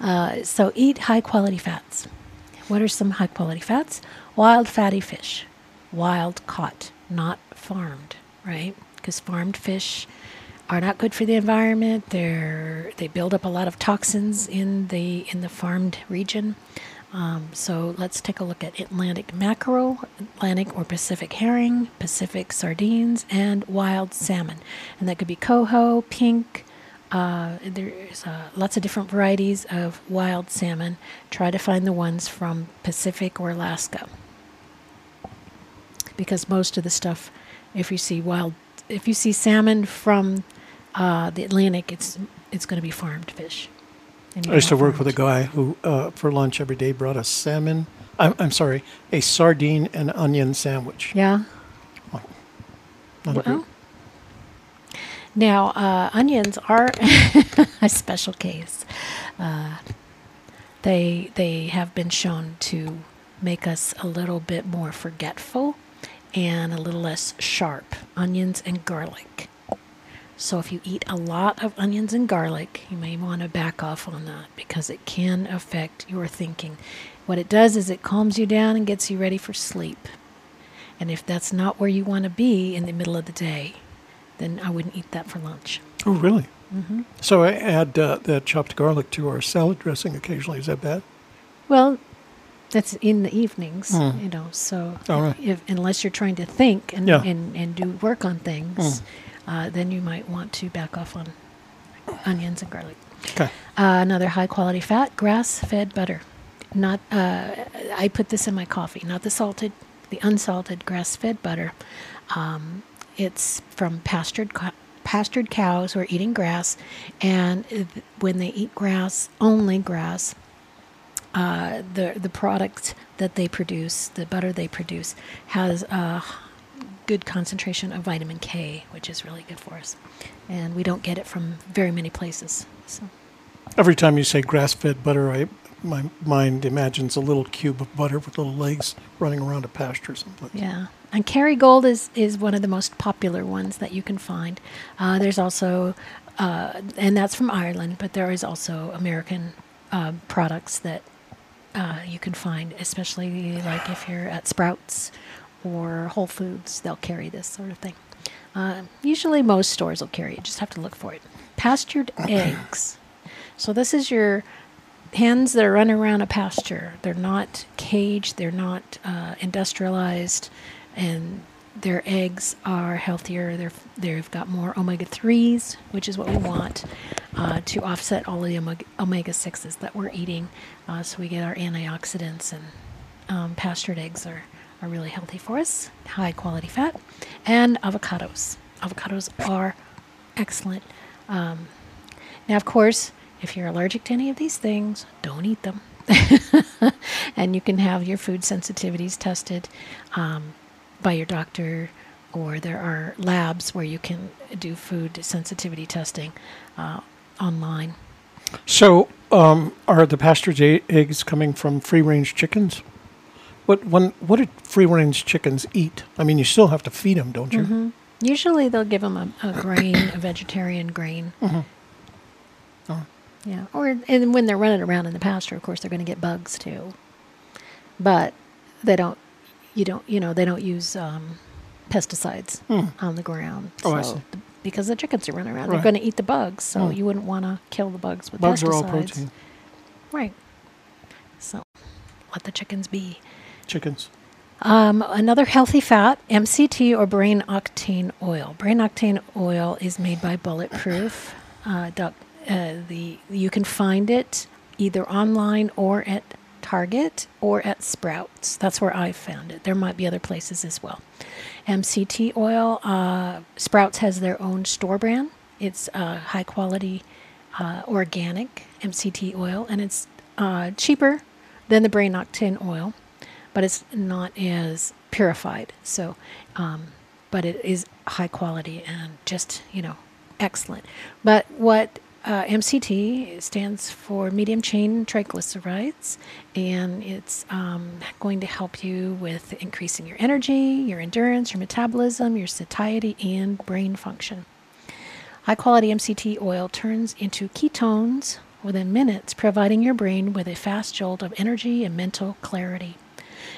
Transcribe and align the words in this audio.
Uh, 0.00 0.42
so 0.44 0.72
eat 0.76 0.98
high 0.98 1.20
quality 1.20 1.58
fats. 1.58 2.06
What 2.68 2.80
are 2.80 2.88
some 2.88 3.12
high 3.12 3.26
quality 3.26 3.60
fats? 3.60 4.00
Wild 4.36 4.68
fatty 4.68 5.00
fish, 5.00 5.46
wild 5.92 6.46
caught, 6.46 6.92
not 7.08 7.40
farmed, 7.52 8.14
right? 8.46 8.76
Because 8.94 9.18
farmed 9.18 9.56
fish 9.56 10.06
are 10.68 10.80
not 10.80 10.98
good 10.98 11.14
for 11.14 11.24
the 11.24 11.34
environment. 11.34 12.10
They're 12.10 12.92
they 12.96 13.08
build 13.08 13.34
up 13.34 13.44
a 13.44 13.48
lot 13.48 13.66
of 13.66 13.78
toxins 13.80 14.46
in 14.46 14.86
the 14.86 15.26
in 15.30 15.40
the 15.40 15.48
farmed 15.48 15.98
region. 16.08 16.54
Um, 17.12 17.48
so 17.52 17.94
let's 17.98 18.20
take 18.20 18.38
a 18.38 18.44
look 18.44 18.62
at 18.62 18.78
Atlantic 18.78 19.34
mackerel, 19.34 19.98
Atlantic 20.20 20.76
or 20.76 20.84
Pacific 20.84 21.32
herring, 21.34 21.88
Pacific 21.98 22.52
sardines, 22.52 23.26
and 23.28 23.64
wild 23.64 24.14
salmon. 24.14 24.58
And 24.98 25.08
that 25.08 25.18
could 25.18 25.26
be 25.26 25.36
coho, 25.36 26.02
pink. 26.02 26.64
Uh, 27.10 27.58
there's 27.64 28.24
uh, 28.24 28.50
lots 28.54 28.76
of 28.76 28.82
different 28.84 29.10
varieties 29.10 29.66
of 29.70 30.00
wild 30.08 30.50
salmon. 30.50 30.98
Try 31.30 31.50
to 31.50 31.58
find 31.58 31.84
the 31.84 31.92
ones 31.92 32.28
from 32.28 32.68
Pacific 32.84 33.40
or 33.40 33.50
Alaska. 33.50 34.08
Because 36.16 36.48
most 36.48 36.76
of 36.76 36.84
the 36.84 36.90
stuff, 36.90 37.32
if 37.74 37.90
you 37.90 37.98
see 37.98 38.20
wild, 38.20 38.54
if 38.88 39.08
you 39.08 39.14
see 39.14 39.32
salmon 39.32 39.84
from 39.84 40.44
uh, 40.94 41.30
the 41.30 41.42
Atlantic, 41.42 41.90
it's 41.90 42.18
it's 42.52 42.66
going 42.66 42.76
to 42.76 42.82
be 42.82 42.90
farmed 42.90 43.30
fish. 43.30 43.68
I 44.36 44.54
used 44.54 44.68
to 44.68 44.76
work 44.76 44.98
with 44.98 45.08
a 45.08 45.12
guy 45.12 45.44
who, 45.44 45.76
uh, 45.82 46.10
for 46.10 46.30
lunch 46.30 46.60
every 46.60 46.76
day, 46.76 46.92
brought 46.92 47.16
a 47.16 47.24
salmon. 47.24 47.86
I'm, 48.18 48.34
I'm 48.38 48.50
sorry, 48.52 48.84
a 49.12 49.20
sardine 49.20 49.88
and 49.92 50.12
onion 50.12 50.54
sandwich. 50.54 51.12
Yeah. 51.14 51.44
A 52.12 52.20
Well, 53.24 53.66
now 55.34 55.68
uh, 55.68 56.10
onions 56.12 56.58
are 56.68 56.90
a 57.82 57.88
special 57.88 58.32
case. 58.32 58.84
Uh, 59.38 59.78
they 60.82 61.30
they 61.34 61.66
have 61.66 61.94
been 61.94 62.08
shown 62.08 62.56
to 62.60 63.00
make 63.42 63.66
us 63.66 63.94
a 64.00 64.06
little 64.06 64.40
bit 64.40 64.66
more 64.66 64.92
forgetful 64.92 65.76
and 66.34 66.72
a 66.72 66.80
little 66.80 67.00
less 67.00 67.34
sharp. 67.38 67.94
Onions 68.16 68.62
and 68.64 68.84
garlic. 68.84 69.49
So 70.40 70.58
if 70.58 70.72
you 70.72 70.80
eat 70.84 71.04
a 71.06 71.16
lot 71.16 71.62
of 71.62 71.78
onions 71.78 72.14
and 72.14 72.26
garlic, 72.26 72.86
you 72.90 72.96
may 72.96 73.14
want 73.14 73.42
to 73.42 73.48
back 73.48 73.82
off 73.82 74.08
on 74.08 74.24
that 74.24 74.46
because 74.56 74.88
it 74.88 75.04
can 75.04 75.46
affect 75.46 76.06
your 76.08 76.26
thinking. 76.26 76.78
What 77.26 77.36
it 77.38 77.46
does 77.50 77.76
is 77.76 77.90
it 77.90 78.00
calms 78.02 78.38
you 78.38 78.46
down 78.46 78.74
and 78.74 78.86
gets 78.86 79.10
you 79.10 79.18
ready 79.18 79.36
for 79.36 79.52
sleep. 79.52 80.08
And 80.98 81.10
if 81.10 81.24
that's 81.24 81.52
not 81.52 81.78
where 81.78 81.90
you 81.90 82.04
want 82.04 82.24
to 82.24 82.30
be 82.30 82.74
in 82.74 82.86
the 82.86 82.92
middle 82.92 83.16
of 83.18 83.26
the 83.26 83.32
day, 83.32 83.74
then 84.38 84.58
I 84.64 84.70
wouldn't 84.70 84.96
eat 84.96 85.10
that 85.10 85.26
for 85.28 85.38
lunch. 85.40 85.80
Oh, 86.06 86.12
really? 86.12 86.46
Mm-hmm. 86.74 87.02
So 87.20 87.42
I 87.42 87.52
add 87.52 87.98
uh, 87.98 88.20
that 88.22 88.46
chopped 88.46 88.76
garlic 88.76 89.10
to 89.10 89.28
our 89.28 89.42
salad 89.42 89.78
dressing 89.78 90.16
occasionally. 90.16 90.58
Is 90.60 90.66
that 90.66 90.80
bad? 90.80 91.02
Well, 91.68 91.98
that's 92.70 92.94
in 92.94 93.24
the 93.24 93.36
evenings, 93.38 93.90
Hmm. 93.90 94.18
you 94.22 94.30
know. 94.30 94.46
So 94.52 94.98
right. 95.06 95.36
if 95.38 95.62
unless 95.68 96.02
you're 96.02 96.10
trying 96.10 96.36
to 96.36 96.46
think 96.46 96.94
and 96.96 97.06
Yeah. 97.06 97.22
and, 97.22 97.54
and 97.54 97.74
do 97.74 97.90
work 98.00 98.24
on 98.24 98.38
things, 98.38 99.00
Hmm. 99.00 99.04
Uh, 99.50 99.68
then 99.68 99.90
you 99.90 100.00
might 100.00 100.28
want 100.28 100.52
to 100.52 100.70
back 100.70 100.96
off 100.96 101.16
on 101.16 101.26
onions 102.24 102.62
and 102.62 102.70
garlic. 102.70 102.96
Okay. 103.32 103.50
Uh, 103.76 103.98
another 104.00 104.28
high 104.28 104.46
quality 104.46 104.80
fat, 104.80 105.14
grass 105.16 105.58
fed 105.58 105.92
butter. 105.92 106.20
Not, 106.72 107.00
uh, 107.10 107.56
I 107.96 108.08
put 108.08 108.28
this 108.28 108.46
in 108.46 108.54
my 108.54 108.64
coffee, 108.64 109.02
not 109.04 109.22
the 109.22 109.30
salted, 109.30 109.72
the 110.10 110.20
unsalted 110.22 110.86
grass 110.86 111.16
fed 111.16 111.42
butter. 111.42 111.72
Um, 112.36 112.84
it's 113.16 113.60
from 113.70 113.98
pastured, 114.00 114.54
co- 114.54 114.70
pastured 115.02 115.50
cows 115.50 115.92
who 115.92 116.00
are 116.00 116.06
eating 116.08 116.32
grass, 116.32 116.76
and 117.20 117.64
when 118.20 118.38
they 118.38 118.48
eat 118.48 118.72
grass, 118.76 119.28
only 119.40 119.78
grass, 119.78 120.36
uh, 121.34 121.82
the 121.94 122.14
the 122.16 122.28
product 122.28 122.94
that 123.18 123.34
they 123.34 123.48
produce, 123.48 124.08
the 124.08 124.26
butter 124.26 124.52
they 124.52 124.68
produce, 124.68 125.16
has 125.48 125.82
a 125.84 126.22
good 127.10 127.26
concentration 127.26 127.92
of 127.92 128.02
vitamin 128.02 128.38
K, 128.38 128.84
which 128.92 129.10
is 129.10 129.24
really 129.24 129.44
good 129.48 129.58
for 129.58 129.74
us, 129.74 129.96
and 130.48 130.76
we 130.76 130.84
don't 130.84 131.02
get 131.02 131.18
it 131.18 131.26
from 131.26 131.54
very 131.72 131.90
many 131.90 132.08
places. 132.08 132.66
So. 132.86 133.02
Every 133.76 133.96
time 133.96 134.16
you 134.16 134.22
say 134.22 134.42
grass-fed 134.42 135.02
butter, 135.02 135.32
I, 135.32 135.48
my 135.82 136.04
mind 136.24 136.64
imagines 136.64 137.16
a 137.16 137.20
little 137.20 137.42
cube 137.42 137.82
of 137.82 137.96
butter 137.96 138.20
with 138.20 138.38
little 138.38 138.54
legs 138.54 138.94
running 139.18 139.40
around 139.40 139.64
a 139.64 139.68
pasture 139.68 140.14
someplace. 140.14 140.54
Yeah, 140.54 140.86
and 141.12 141.26
Kerrygold 141.26 141.84
is 141.84 142.10
is 142.14 142.38
one 142.38 142.54
of 142.54 142.62
the 142.62 142.68
most 142.68 142.96
popular 142.96 143.44
ones 143.44 143.78
that 143.78 143.90
you 143.90 144.02
can 144.02 144.16
find. 144.16 144.60
Uh, 144.96 145.18
there's 145.18 145.38
also, 145.38 145.96
uh, 146.38 146.80
and 146.96 147.16
that's 147.16 147.34
from 147.34 147.50
Ireland, 147.50 147.96
but 147.98 148.12
there 148.12 148.30
is 148.30 148.44
also 148.44 148.92
American 148.94 149.52
uh, 149.90 150.12
products 150.28 150.78
that 150.78 151.02
uh, 151.74 152.02
you 152.06 152.20
can 152.20 152.34
find, 152.34 152.72
especially 152.78 153.60
like 153.62 153.90
if 153.90 154.08
you're 154.08 154.28
at 154.28 154.46
Sprouts 154.46 155.10
or 155.64 156.08
Whole 156.08 156.26
Foods, 156.26 156.80
they'll 156.80 156.96
carry 156.96 157.28
this 157.28 157.46
sort 157.46 157.70
of 157.70 157.78
thing. 157.78 157.94
Uh, 158.54 158.82
usually, 159.02 159.42
most 159.42 159.70
stores 159.70 160.00
will 160.00 160.08
carry 160.08 160.34
it. 160.34 160.44
Just 160.44 160.58
have 160.58 160.70
to 160.70 160.80
look 160.80 160.94
for 160.94 161.14
it. 161.14 161.22
Pastured 161.56 162.12
eggs. 162.18 162.98
So 163.56 163.72
this 163.72 163.94
is 163.94 164.10
your 164.10 164.42
hens 165.12 165.52
that 165.52 165.64
are 165.64 165.72
running 165.72 165.96
around 165.96 166.22
a 166.22 166.26
pasture. 166.26 166.94
They're 167.02 167.14
not 167.14 167.66
caged. 167.76 168.36
They're 168.36 168.50
not 168.50 168.98
uh, 169.04 169.34
industrialized, 169.40 170.50
and 170.96 171.42
their 171.76 172.02
eggs 172.06 172.56
are 172.64 172.96
healthier. 172.96 173.56
They're 173.56 173.72
they've 173.96 174.30
got 174.30 174.48
more 174.48 174.78
omega 174.78 175.04
threes, 175.04 175.76
which 175.90 176.08
is 176.08 176.18
what 176.18 176.28
we 176.28 176.36
want 176.36 176.84
uh, 177.36 177.60
to 177.66 177.82
offset 177.82 178.26
all 178.26 178.44
of 178.44 178.50
the 178.50 178.84
omega 178.98 179.32
sixes 179.32 179.76
that 179.76 179.94
we're 179.94 180.10
eating. 180.12 180.48
Uh, 180.88 181.02
so 181.02 181.18
we 181.18 181.28
get 181.28 181.44
our 181.44 181.54
antioxidants, 181.54 182.52
and 182.52 182.64
um, 183.28 183.54
pastured 183.54 183.98
eggs 183.98 184.26
are 184.26 184.42
are 184.82 184.88
really 184.88 185.10
healthy 185.10 185.38
for 185.38 185.58
us. 185.58 185.90
High 186.06 186.32
quality 186.32 186.68
fat, 186.68 187.00
and 187.46 187.80
avocados. 187.82 188.56
Avocados 188.80 189.30
are 189.48 189.74
excellent. 190.36 190.82
Um, 191.28 191.68
now, 192.48 192.56
of 192.56 192.64
course, 192.64 193.12
if 193.42 193.56
you're 193.56 193.66
allergic 193.66 194.04
to 194.04 194.12
any 194.12 194.30
of 194.30 194.36
these 194.36 194.56
things, 194.56 195.06
don't 195.22 195.44
eat 195.44 195.62
them. 195.62 195.80
and 197.36 197.54
you 197.54 197.60
can 197.60 197.78
have 197.78 198.06
your 198.06 198.18
food 198.18 198.40
sensitivities 198.40 199.16
tested 199.16 199.68
um, 200.16 200.54
by 201.02 201.12
your 201.12 201.26
doctor, 201.26 201.90
or 202.32 202.58
there 202.58 202.78
are 202.78 203.14
labs 203.18 203.74
where 203.74 203.84
you 203.84 203.98
can 203.98 204.30
do 204.58 204.74
food 204.74 205.24
sensitivity 205.24 205.86
testing 205.86 206.32
uh, 206.76 207.00
online. 207.40 207.94
So, 208.66 209.08
um, 209.30 209.72
are 209.86 210.06
the 210.06 210.18
pastured 210.18 210.60
e- 210.60 210.82
eggs 210.88 211.22
coming 211.22 211.52
from 211.52 211.80
free-range 211.80 212.34
chickens? 212.34 212.82
What 213.70 213.84
when 213.86 214.10
what 214.18 214.38
do 214.40 214.48
free-range 214.64 215.24
chickens 215.26 215.64
eat? 215.72 216.02
I 216.18 216.24
mean, 216.24 216.38
you 216.38 216.44
still 216.44 216.66
have 216.74 216.82
to 216.82 216.90
feed 216.90 217.18
them, 217.18 217.30
don't 217.30 217.52
you? 217.52 217.60
Mm-hmm. 217.60 217.88
Usually 218.20 218.68
they'll 218.68 218.84
give 218.84 219.00
them 219.00 219.16
a, 219.16 219.28
a 219.44 219.52
grain, 219.52 219.94
a 219.94 220.18
vegetarian 220.18 220.88
grain. 220.88 221.34
Mhm. 221.40 221.64
Oh. 222.88 223.06
Yeah, 223.44 223.66
or 223.72 223.96
and 224.08 224.34
when 224.34 224.46
they're 224.46 224.56
running 224.56 224.82
around 224.82 225.06
in 225.06 225.12
the 225.12 225.20
pasture, 225.20 225.54
of 225.54 225.62
course, 225.62 225.78
they're 225.78 225.88
going 225.88 226.04
to 226.04 226.10
get 226.12 226.20
bugs 226.20 226.58
too. 226.58 226.94
But 228.00 228.34
they 228.82 228.96
don't. 228.96 229.16
You 229.76 229.84
don't. 229.84 230.02
You 230.08 230.18
know, 230.18 230.34
they 230.34 230.44
don't 230.44 230.62
use 230.62 230.96
um, 230.96 231.38
pesticides 231.90 232.58
Hmm. 232.62 232.86
on 232.98 233.14
the 233.14 233.22
ground. 233.22 233.70
Oh, 233.84 233.94
I 233.94 234.02
so- 234.02 234.16
see. 234.16 234.40
Because 234.64 234.88
the 234.88 234.96
chickens 234.96 235.28
are 235.28 235.32
running 235.32 235.52
around, 235.54 235.68
Right. 235.68 235.76
they're 235.76 235.92
going 235.92 235.94
to 236.02 236.06
eat 236.08 236.16
the 236.16 236.24
bugs. 236.24 236.64
So 236.64 236.86
Hmm. 236.88 236.92
you 236.92 237.04
wouldn't 237.04 237.24
want 237.24 237.44
to 237.44 237.60
kill 237.70 237.88
the 237.90 237.98
bugs 237.98 238.32
with 238.32 238.40
Bugs 238.40 238.64
pesticides. 238.64 238.68
are 238.68 238.74
all 238.74 238.82
protein. 238.82 239.30
Right. 240.10 240.32
So 241.38 241.62
let 242.34 242.42
the 242.42 242.50
chickens 242.50 242.88
be. 242.88 243.20
Chickens. 243.70 244.10
Um, 244.62 245.02
another 245.06 245.44
healthy 245.44 245.80
fat, 245.80 246.18
MCT 246.28 246.98
or 246.98 247.06
brain 247.06 247.42
octane 247.48 248.10
oil. 248.20 248.56
Brain 248.58 248.78
octane 248.78 249.22
oil 249.36 249.78
is 249.80 249.98
made 249.98 250.20
by 250.20 250.36
Bulletproof. 250.36 251.34
Uh, 251.64 251.90
doc, 251.94 252.14
uh, 252.48 252.74
the 252.88 253.18
you 253.30 253.48
can 253.48 253.62
find 253.64 254.10
it 254.10 254.48
either 254.76 255.08
online 255.08 255.70
or 255.76 256.02
at 256.06 256.24
Target 256.62 257.28
or 257.40 257.64
at 257.64 257.82
Sprouts. 257.82 258.56
That's 258.56 258.80
where 258.80 258.94
I 258.94 259.12
found 259.12 259.52
it. 259.52 259.62
There 259.62 259.76
might 259.76 259.96
be 259.96 260.06
other 260.06 260.18
places 260.18 260.64
as 260.64 260.82
well. 260.82 261.00
MCT 261.68 262.36
oil. 262.36 262.80
Uh, 262.82 263.40
Sprouts 263.56 263.98
has 263.98 264.20
their 264.20 264.40
own 264.42 264.64
store 264.64 264.98
brand, 264.98 265.30
It's 265.60 265.88
uh, 265.94 266.16
high 266.18 266.42
quality 266.42 267.02
uh, 267.58 267.82
organic 267.86 268.64
MCT 268.82 269.34
oil, 269.38 269.66
and 269.70 269.80
it's 269.80 270.08
uh, 270.36 270.72
cheaper 270.72 271.22
than 271.68 271.82
the 271.82 271.88
brain 271.88 272.12
octane 272.12 272.60
oil, 272.66 272.94
but 273.54 273.64
it's 273.64 273.84
not 273.92 274.36
as 274.38 274.92
purified. 275.10 275.72
So, 275.82 276.16
um, 276.56 276.88
but 277.30 277.44
it 277.44 277.64
is 277.64 277.86
high 278.06 278.28
quality 278.28 278.82
and 278.86 279.18
just 279.24 279.62
you 279.72 279.82
know 279.82 279.96
excellent. 280.38 280.84
But 281.22 281.50
what 281.52 281.98
uh, 282.24 282.44
MCT 282.44 283.40
stands 283.40 283.90
for 283.90 284.30
medium 284.30 284.60
chain 284.60 285.06
triglycerides, 285.06 286.18
and 286.54 287.02
it's 287.02 287.46
um, 287.48 287.92
going 288.18 288.40
to 288.40 288.46
help 288.46 288.84
you 288.84 289.14
with 289.14 289.54
increasing 289.62 290.06
your 290.06 290.16
energy, 290.20 290.52
your 290.52 291.00
endurance, 291.00 291.52
your 291.52 291.60
metabolism, 291.60 292.36
your 292.36 292.46
satiety, 292.46 293.16
and 293.22 293.58
brain 293.64 293.96
function. 293.96 294.44
High 295.44 295.54
quality 295.54 295.88
MCT 295.88 296.40
oil 296.42 296.68
turns 296.68 297.16
into 297.18 297.48
ketones 297.48 298.38
within 298.62 298.92
minutes, 298.92 299.32
providing 299.32 299.82
your 299.82 299.94
brain 299.94 300.34
with 300.34 300.46
a 300.46 300.54
fast 300.54 300.94
jolt 300.94 301.22
of 301.22 301.32
energy 301.38 301.84
and 301.84 301.96
mental 301.96 302.36
clarity. 302.42 302.96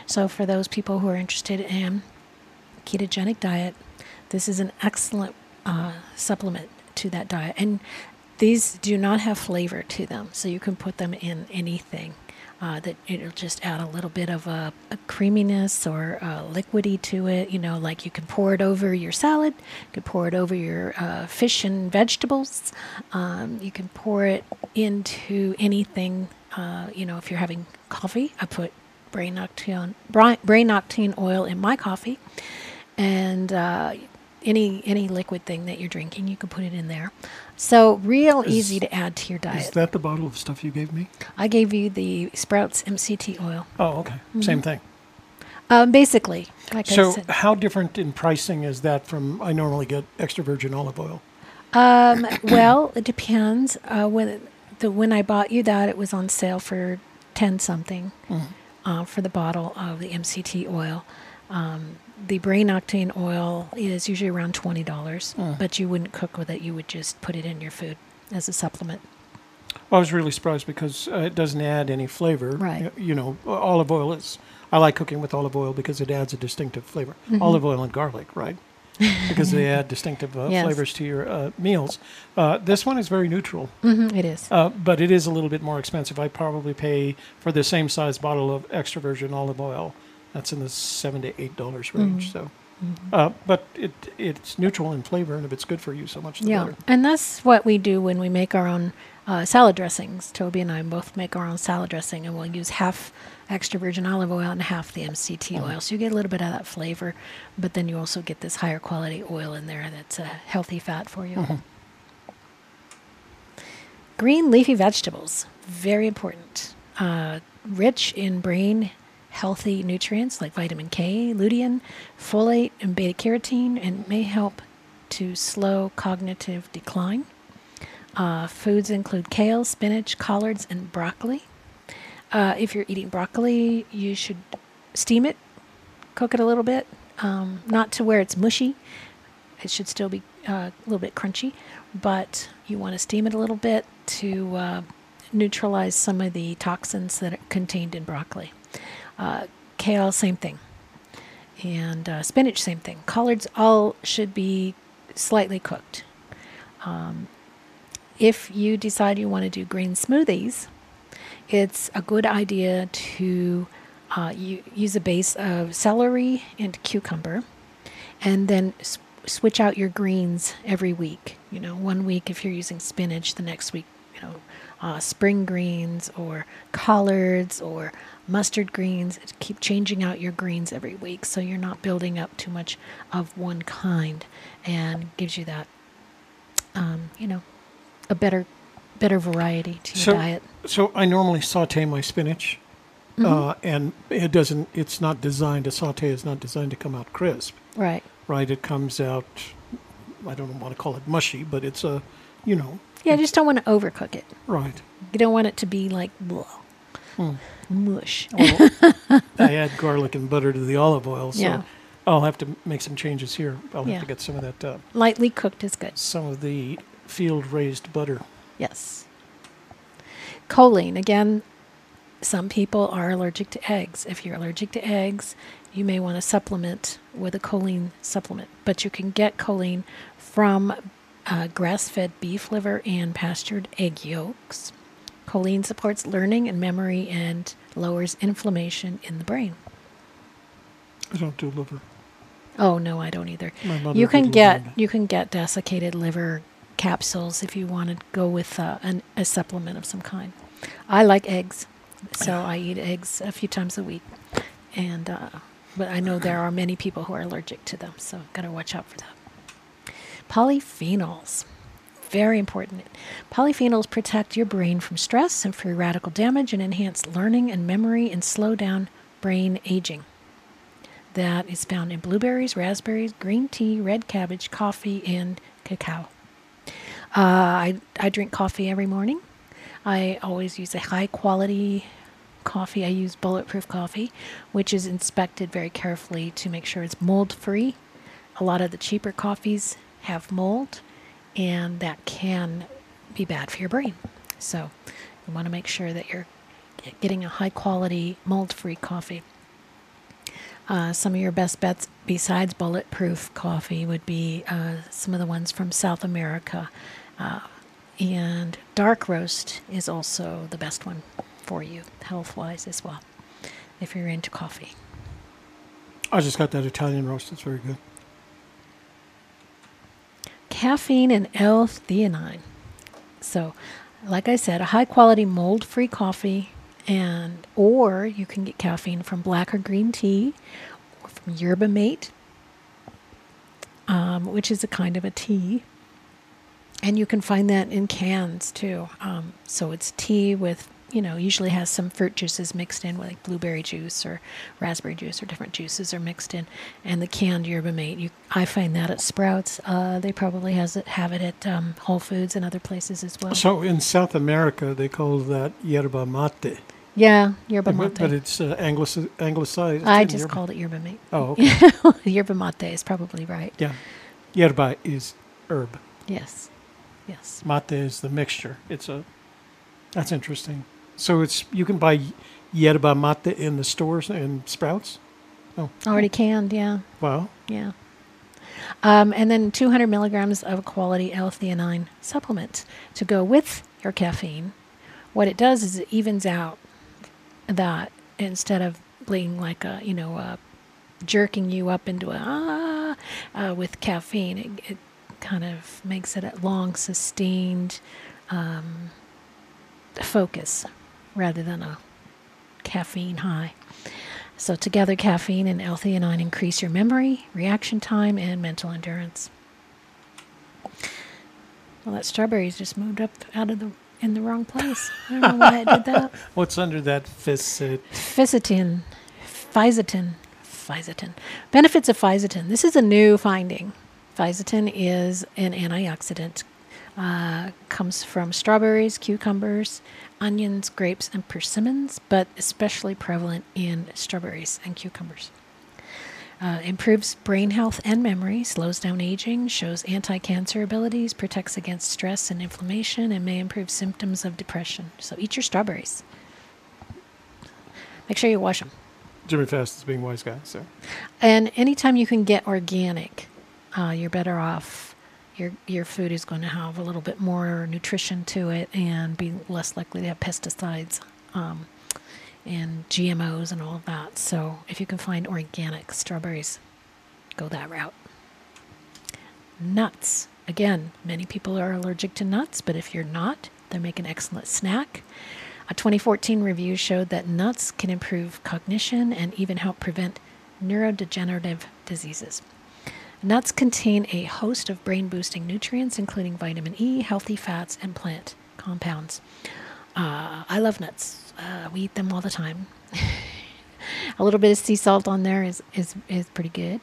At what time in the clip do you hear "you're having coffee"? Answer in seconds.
27.32-28.32